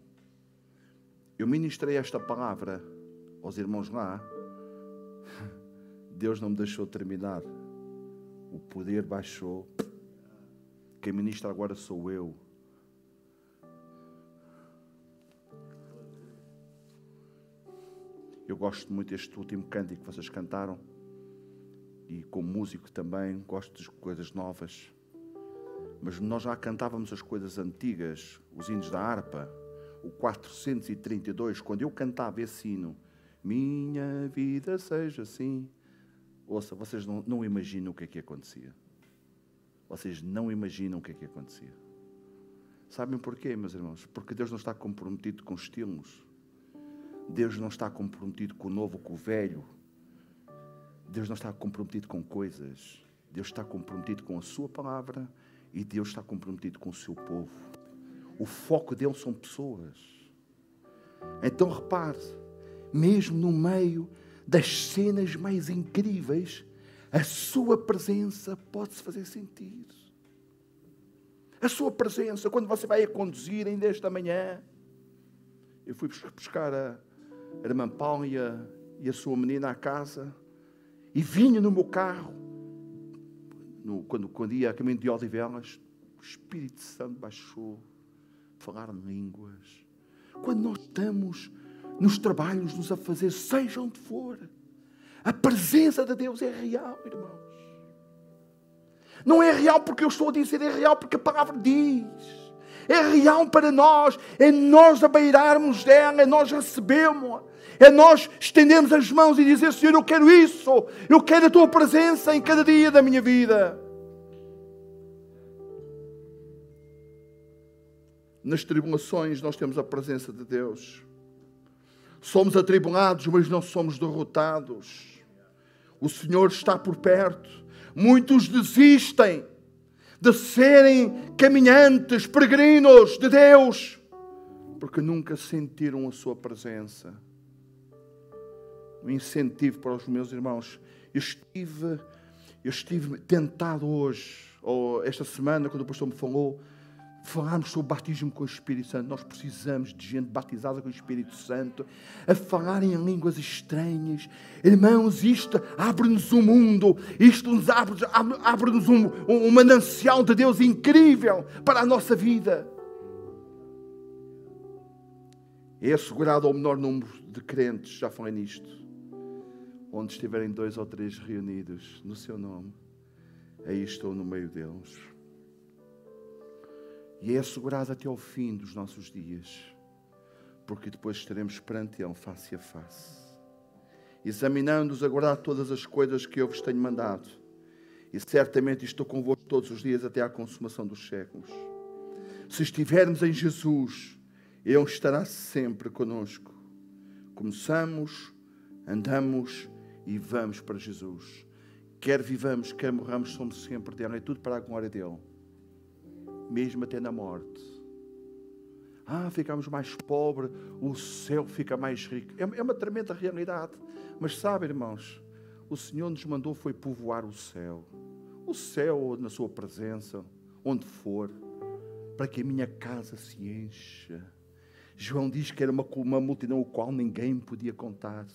Eu 1.39 1.47
ministrei 1.47 1.95
esta 1.95 2.19
palavra 2.19 2.83
aos 3.41 3.57
irmãos 3.57 3.89
lá. 3.89 4.21
Deus 6.11 6.39
não 6.41 6.49
me 6.49 6.55
deixou 6.55 6.85
terminar. 6.85 7.41
O 8.51 8.59
poder 8.59 9.03
baixou 9.03 9.67
quem 11.03 11.11
ministra 11.11 11.49
agora 11.49 11.75
sou 11.75 12.09
eu. 12.09 12.33
Eu 18.47 18.55
gosto 18.55 18.91
muito 18.93 19.09
deste 19.09 19.37
último 19.37 19.65
cântico 19.65 19.99
que 19.99 20.05
vocês 20.05 20.29
cantaram. 20.29 20.79
E 22.07 22.23
como 22.23 22.47
músico 22.47 22.89
também 22.89 23.43
gosto 23.45 23.83
de 23.83 23.91
coisas 23.91 24.31
novas. 24.31 24.93
Mas 26.01 26.21
nós 26.21 26.43
já 26.43 26.55
cantávamos 26.55 27.11
as 27.11 27.21
coisas 27.21 27.59
antigas, 27.59 28.39
os 28.55 28.69
hinos 28.69 28.89
da 28.89 29.01
harpa, 29.01 29.49
o 30.05 30.09
432, 30.09 31.59
quando 31.59 31.81
eu 31.81 31.91
cantava 31.91 32.41
esse 32.41 32.69
hino, 32.69 32.95
minha 33.43 34.29
vida 34.29 34.77
seja 34.77 35.23
assim. 35.23 35.69
ouça, 36.47 36.75
vocês 36.75 37.05
não, 37.05 37.21
não 37.27 37.43
imaginam 37.43 37.91
o 37.91 37.93
que 37.93 38.05
é 38.05 38.07
que 38.07 38.19
acontecia. 38.19 38.73
Vocês 39.93 40.23
não 40.23 40.51
imaginam 40.51 40.97
o 40.97 41.01
que 41.03 41.11
é 41.11 41.13
que 41.13 41.25
acontecia. 41.25 41.71
Sabem 42.89 43.19
porquê, 43.19 43.55
meus 43.55 43.75
irmãos? 43.75 44.07
Porque 44.07 44.33
Deus 44.33 44.49
não 44.49 44.57
está 44.57 44.73
comprometido 44.73 45.43
com 45.43 45.53
estilos. 45.53 46.25
Deus 47.29 47.59
não 47.59 47.67
está 47.67 47.91
comprometido 47.91 48.55
com 48.55 48.69
o 48.69 48.71
novo, 48.71 48.97
com 48.97 49.13
o 49.13 49.15
velho. 49.15 49.63
Deus 51.07 51.29
não 51.29 51.35
está 51.35 51.53
comprometido 51.53 52.07
com 52.07 52.23
coisas. 52.23 53.05
Deus 53.31 53.49
está 53.49 53.63
comprometido 53.63 54.23
com 54.23 54.35
a 54.35 54.41
sua 54.41 54.67
palavra 54.67 55.31
e 55.71 55.83
Deus 55.83 56.07
está 56.07 56.23
comprometido 56.23 56.79
com 56.79 56.89
o 56.89 56.93
seu 56.93 57.13
povo. 57.13 57.51
O 58.39 58.47
foco 58.47 58.95
dele 58.95 59.13
são 59.13 59.31
pessoas. 59.31 59.95
Então 61.43 61.69
repare, 61.69 62.17
mesmo 62.91 63.37
no 63.37 63.51
meio 63.51 64.09
das 64.47 64.87
cenas 64.87 65.35
mais 65.35 65.69
incríveis, 65.69 66.65
a 67.13 67.23
sua 67.23 67.77
presença 67.77 68.57
pode 68.57 68.95
se 68.95 69.03
fazer 69.03 69.23
sentir. 69.25 69.85
A 71.61 71.69
sua 71.69 71.91
presença, 71.91 72.49
quando 72.49 72.67
você 72.67 72.87
vai 72.87 73.03
a 73.03 73.07
conduzir 73.07 73.67
ainda 73.67 73.85
esta 73.85 74.09
manhã. 74.09 74.59
Eu 75.85 75.93
fui 75.93 76.09
buscar 76.35 76.73
a, 76.73 76.97
irmã 77.63 77.87
Paula 77.87 78.25
e 78.25 78.35
a, 78.35 78.59
e 78.99 79.07
a 79.07 79.13
sua 79.13 79.37
menina 79.37 79.69
à 79.69 79.75
casa 79.75 80.35
e 81.13 81.21
vinha 81.21 81.61
no 81.61 81.69
meu 81.69 81.85
carro, 81.85 82.33
no, 83.83 84.01
quando, 84.05 84.27
quando 84.27 84.53
ia 84.53 84.71
a 84.71 84.73
caminho 84.73 84.97
de 84.97 85.07
Odivelas, 85.07 85.79
o 86.17 86.23
Espírito 86.23 86.81
Santo 86.81 87.19
baixou, 87.19 87.79
falar 88.57 88.89
em 88.89 88.99
línguas. 88.99 89.85
Quando 90.41 90.61
nós 90.61 90.79
estamos 90.79 91.51
nos 91.99 92.17
trabalhos, 92.17 92.73
nos 92.73 92.91
a 92.91 92.97
fazer, 92.97 93.29
seja 93.29 93.81
onde 93.81 93.99
for, 93.99 94.49
a 95.23 95.31
presença 95.31 96.05
de 96.05 96.15
Deus 96.15 96.41
é 96.41 96.49
real, 96.49 96.99
irmãos. 97.05 97.43
Não 99.25 99.41
é 99.41 99.51
real 99.51 99.79
porque 99.79 100.03
eu 100.03 100.09
estou 100.09 100.29
a 100.29 100.31
dizer, 100.31 100.61
é 100.61 100.69
real 100.69 100.95
porque 100.95 101.15
a 101.15 101.19
palavra 101.19 101.57
diz. 101.57 102.43
É 102.87 102.99
real 102.99 103.47
para 103.47 103.71
nós, 103.71 104.19
é 104.37 104.51
nós 104.51 105.03
abeirarmos 105.03 105.85
dela, 105.85 106.21
é 106.21 106.25
nós 106.25 106.51
recebemos, 106.51 107.41
é 107.79 107.89
nós 107.89 108.29
estendermos 108.39 108.91
as 108.91 109.09
mãos 109.09 109.39
e 109.39 109.45
dizer: 109.45 109.71
Senhor, 109.71 109.93
eu 109.93 110.03
quero 110.03 110.29
isso, 110.29 110.85
eu 111.07 111.21
quero 111.21 111.45
a 111.45 111.49
tua 111.49 111.67
presença 111.67 112.35
em 112.35 112.41
cada 112.41 112.63
dia 112.63 112.91
da 112.91 113.01
minha 113.01 113.21
vida. 113.21 113.79
Nas 118.43 118.65
tribulações 118.65 119.41
nós 119.41 119.55
temos 119.55 119.77
a 119.77 119.83
presença 119.83 120.33
de 120.33 120.43
Deus. 120.43 121.01
Somos 122.19 122.57
atribulados, 122.57 123.25
mas 123.27 123.47
não 123.47 123.61
somos 123.61 123.97
derrotados. 123.97 125.12
O 126.03 126.09
Senhor 126.09 126.51
está 126.51 126.77
por 126.77 126.97
perto. 126.97 127.49
Muitos 127.95 128.49
desistem 128.49 129.45
de 130.19 130.33
serem 130.33 131.33
caminhantes, 131.37 132.27
peregrinos 132.27 133.17
de 133.17 133.29
Deus, 133.29 133.97
porque 134.81 134.99
nunca 134.99 135.37
sentiram 135.37 136.05
a 136.05 136.11
Sua 136.11 136.35
presença. 136.35 137.13
Um 139.01 139.11
incentivo 139.11 139.79
para 139.79 139.93
os 139.93 140.05
meus 140.05 140.33
irmãos. 140.33 140.77
Eu 141.13 141.19
estive, 141.19 141.97
eu 142.65 142.69
estive 142.69 143.17
tentado 143.19 143.87
hoje, 143.87 144.49
ou 144.61 145.05
esta 145.05 145.23
semana, 145.23 145.69
quando 145.69 145.83
o 145.83 145.85
pastor 145.85 146.09
me 146.09 146.13
falou, 146.13 146.59
falarmos 147.23 147.71
sobre 147.71 147.85
o 147.85 147.95
batismo 147.95 148.29
com 148.29 148.43
o 148.43 148.45
Espírito 148.45 148.89
Santo. 148.89 149.07
Nós 149.07 149.23
precisamos 149.23 149.93
de 149.93 150.05
gente 150.05 150.27
batizada 150.27 150.81
com 150.81 150.87
o 150.89 150.91
Espírito 150.91 151.33
Santo, 151.33 151.85
a 152.27 152.35
falar 152.35 152.83
em 152.83 152.93
línguas 152.95 153.37
estranhas. 153.37 154.29
Irmãos, 154.63 155.23
isto 155.23 155.59
abre-nos 155.77 156.31
um 156.33 156.41
mundo, 156.41 156.97
isto 157.19 157.49
nos 157.49 157.69
abre, 157.69 157.95
abre-nos 158.43 158.89
um, 158.89 159.09
um 159.27 159.49
manancial 159.49 160.23
de 160.23 160.35
Deus 160.35 160.59
incrível 160.59 161.45
para 161.63 161.79
a 161.79 161.85
nossa 161.85 162.15
vida. 162.15 162.67
É 165.81 165.91
assegurado 165.91 166.47
ao 166.47 166.53
menor 166.53 166.77
número 166.77 167.11
de 167.27 167.41
crentes, 167.41 167.91
já 167.91 168.09
falei 168.09 168.33
nisto, 168.33 168.69
onde 169.91 170.13
estiverem 170.13 170.49
dois 170.49 170.77
ou 170.77 170.85
três 170.85 171.17
reunidos 171.17 172.01
no 172.05 172.15
seu 172.15 172.37
nome, 172.37 172.73
aí 173.65 173.83
estou 173.83 174.13
no 174.15 174.23
meio 174.23 174.47
deles 174.49 175.12
e 177.23 177.35
é 177.35 177.39
assegurado 177.39 177.89
até 177.89 178.05
ao 178.05 178.17
fim 178.17 178.53
dos 178.57 178.75
nossos 178.75 179.05
dias, 179.05 179.73
porque 180.67 180.89
depois 180.89 181.15
estaremos 181.15 181.57
perante 181.57 182.03
Ele 182.03 182.13
face 182.13 182.53
a 182.53 182.59
face, 182.59 183.33
examinando-os 184.25 185.01
a 185.01 185.37
todas 185.37 185.71
as 185.71 185.85
coisas 185.85 186.25
que 186.25 186.41
eu 186.41 186.49
vos 186.49 186.59
tenho 186.59 186.77
mandado, 186.77 187.29
e 188.11 188.19
certamente 188.19 188.83
estou 188.83 189.05
convosco 189.05 189.45
todos 189.47 189.71
os 189.71 189.81
dias 189.81 190.03
até 190.03 190.21
à 190.21 190.27
consumação 190.27 190.85
dos 190.85 191.07
séculos. 191.07 191.49
Se 192.49 192.61
estivermos 192.61 193.23
em 193.23 193.31
Jesus, 193.31 194.19
Ele 194.65 194.83
estará 194.83 195.23
sempre 195.23 195.89
conosco. 195.89 196.53
Começamos, 197.33 198.33
andamos 198.85 199.69
e 200.05 200.19
vamos 200.19 200.59
para 200.59 200.77
Jesus. 200.77 201.47
Quer 202.01 202.21
vivamos, 202.21 202.73
quer 202.73 202.91
morramos, 202.91 203.31
somos 203.31 203.63
sempre 203.63 203.95
dele. 203.95 204.17
É 204.17 204.19
tudo 204.19 204.41
para 204.41 204.57
a 204.57 204.59
glória 204.59 204.89
dele 204.89 205.32
mesmo 206.49 206.83
até 206.83 206.99
na 206.99 207.11
morte. 207.11 207.61
Ah, 209.05 209.29
ficamos 209.29 209.67
mais 209.67 209.95
pobres, 209.95 210.51
o 210.81 210.95
céu 210.95 211.45
fica 211.45 211.75
mais 211.75 212.05
rico. 212.07 212.33
É, 212.37 212.59
é 212.59 212.61
uma 212.61 212.73
tremenda 212.73 213.13
realidade. 213.13 213.73
Mas 214.19 214.37
sabe, 214.37 214.65
irmãos, 214.65 215.21
o 215.69 215.75
Senhor 215.75 216.09
nos 216.09 216.23
mandou 216.25 216.53
foi 216.53 216.73
povoar 216.73 217.25
o 217.25 217.33
céu. 217.33 217.83
O 218.45 218.53
céu 218.53 219.17
na 219.19 219.29
sua 219.29 219.49
presença, 219.49 220.23
onde 220.63 220.85
for, 220.85 221.29
para 222.17 222.27
que 222.27 222.41
a 222.41 222.43
minha 222.43 222.67
casa 222.67 223.17
se 223.17 223.41
encha. 223.45 224.23
João 224.95 225.29
diz 225.29 225.51
que 225.51 225.63
era 225.63 225.71
uma, 225.71 225.83
uma 225.95 226.21
multidão 226.21 226.61
o 226.61 226.65
qual 226.65 226.91
ninguém 226.91 227.39
podia 227.39 227.73
contar. 227.73 228.25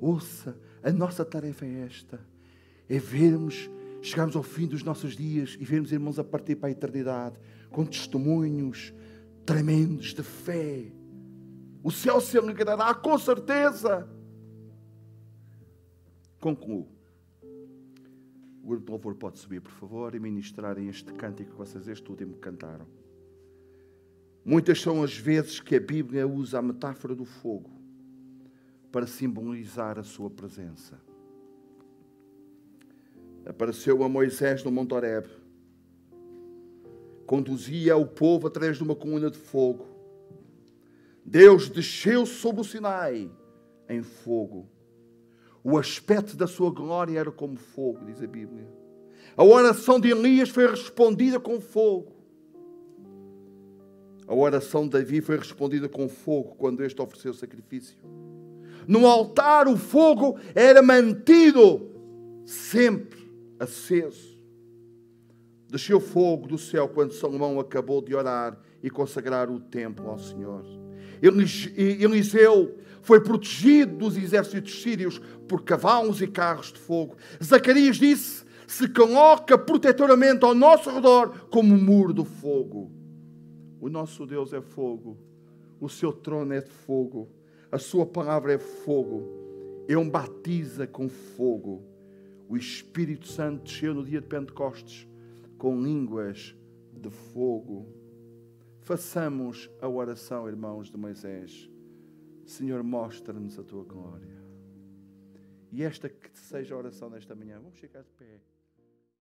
Ouça, 0.00 0.58
a 0.82 0.90
nossa 0.90 1.24
tarefa 1.24 1.64
é 1.64 1.84
esta: 1.84 2.20
é 2.88 2.98
vermos 2.98 3.70
chegarmos 4.02 4.36
ao 4.36 4.42
fim 4.42 4.66
dos 4.66 4.82
nossos 4.82 5.16
dias 5.16 5.56
e 5.60 5.64
vermos 5.64 5.92
irmãos 5.92 6.18
a 6.18 6.24
partir 6.24 6.56
para 6.56 6.68
a 6.68 6.72
eternidade 6.72 7.38
com 7.70 7.84
testemunhos 7.84 8.92
tremendos 9.44 10.14
de 10.14 10.22
fé. 10.22 10.92
O 11.82 11.90
céu 11.90 12.20
se 12.20 12.38
alegrará 12.38 12.94
com 12.94 13.18
certeza. 13.18 14.08
Concluo. 16.40 16.88
O 18.62 18.66
grupo 18.66 18.84
de 18.86 18.90
louvor 18.92 19.14
pode 19.14 19.38
subir, 19.38 19.60
por 19.60 19.72
favor, 19.72 20.14
e 20.14 20.20
ministrarem 20.20 20.88
este 20.88 21.12
cântico 21.12 21.52
que 21.52 21.56
vocês 21.56 21.88
este 21.88 22.08
último 22.10 22.36
cantaram. 22.36 22.86
Muitas 24.44 24.80
são 24.80 25.02
as 25.02 25.16
vezes 25.16 25.60
que 25.60 25.76
a 25.76 25.80
Bíblia 25.80 26.26
usa 26.26 26.58
a 26.58 26.62
metáfora 26.62 27.14
do 27.14 27.24
fogo 27.24 27.70
para 28.90 29.06
simbolizar 29.06 29.98
a 29.98 30.02
sua 30.02 30.30
presença 30.30 31.09
apareceu 33.46 34.02
a 34.02 34.08
Moisés 34.08 34.62
no 34.64 34.70
Monte 34.70 34.94
Horeb. 34.94 35.28
Conduzia 37.26 37.96
o 37.96 38.06
povo 38.06 38.48
através 38.48 38.76
de 38.76 38.82
uma 38.82 38.94
coluna 38.94 39.30
de 39.30 39.38
fogo. 39.38 39.86
Deus 41.24 41.68
desceu 41.68 42.26
sobre 42.26 42.60
o 42.60 42.64
Sinai 42.64 43.30
em 43.88 44.02
fogo. 44.02 44.68
O 45.62 45.78
aspecto 45.78 46.36
da 46.36 46.46
sua 46.46 46.70
glória 46.70 47.18
era 47.18 47.30
como 47.30 47.56
fogo, 47.56 48.04
diz 48.06 48.22
a 48.22 48.26
Bíblia. 48.26 48.66
A 49.36 49.44
oração 49.44 50.00
de 50.00 50.10
Elias 50.10 50.48
foi 50.48 50.66
respondida 50.66 51.38
com 51.38 51.60
fogo. 51.60 52.20
A 54.26 54.34
oração 54.34 54.84
de 54.84 54.90
Davi 54.90 55.20
foi 55.20 55.36
respondida 55.36 55.88
com 55.88 56.08
fogo 56.08 56.54
quando 56.56 56.84
este 56.84 57.00
ofereceu 57.02 57.34
sacrifício. 57.34 57.96
No 58.86 59.06
altar, 59.06 59.68
o 59.68 59.76
fogo 59.76 60.38
era 60.54 60.82
mantido 60.82 61.90
sempre 62.46 63.19
aceso. 63.60 64.40
Desceu 65.68 66.00
fogo 66.00 66.48
do 66.48 66.58
céu 66.58 66.88
quando 66.88 67.12
Salomão 67.12 67.60
acabou 67.60 68.02
de 68.02 68.14
orar 68.14 68.58
e 68.82 68.90
consagrar 68.90 69.50
o 69.50 69.60
templo 69.60 70.08
ao 70.08 70.18
Senhor. 70.18 70.64
Eliseu 71.22 72.78
foi 73.02 73.20
protegido 73.20 73.96
dos 73.96 74.16
exércitos 74.16 74.82
sírios 74.82 75.20
por 75.46 75.62
cavalos 75.62 76.20
e 76.20 76.26
carros 76.26 76.72
de 76.72 76.80
fogo. 76.80 77.16
Zacarias 77.42 77.96
disse: 77.96 78.44
se 78.66 78.88
coloca 78.88 79.56
protetoramente 79.58 80.44
ao 80.44 80.54
nosso 80.54 80.90
redor 80.90 81.46
como 81.50 81.74
um 81.74 81.82
muro 81.82 82.12
do 82.12 82.24
fogo. 82.24 82.90
O 83.80 83.88
nosso 83.88 84.26
Deus 84.26 84.52
é 84.52 84.60
fogo, 84.60 85.18
o 85.80 85.88
seu 85.88 86.12
trono 86.12 86.52
é 86.52 86.60
de 86.60 86.70
fogo, 86.70 87.28
a 87.70 87.78
sua 87.78 88.04
palavra 88.04 88.54
é 88.54 88.58
fogo. 88.58 89.38
Ele 89.88 90.04
batiza 90.08 90.86
com 90.86 91.08
fogo 91.08 91.89
o 92.50 92.56
Espírito 92.56 93.28
Santo 93.28 93.62
desceu 93.62 93.94
no 93.94 94.04
dia 94.04 94.20
de 94.20 94.26
Pentecostes 94.26 95.06
com 95.56 95.80
línguas 95.80 96.52
de 96.92 97.08
fogo. 97.08 97.86
Façamos 98.80 99.70
a 99.80 99.88
oração, 99.88 100.48
irmãos 100.48 100.90
de 100.90 100.96
Moisés. 100.96 101.70
Senhor, 102.44 102.82
mostra-nos 102.82 103.56
a 103.56 103.62
tua 103.62 103.84
glória. 103.84 104.42
E 105.70 105.84
esta 105.84 106.08
que 106.08 106.36
seja 106.36 106.74
a 106.74 106.78
oração 106.78 107.08
nesta 107.08 107.36
manhã. 107.36 107.60
Vamos 107.60 107.78
chegar 107.78 108.02
de 108.02 108.10
pé. 108.18 108.40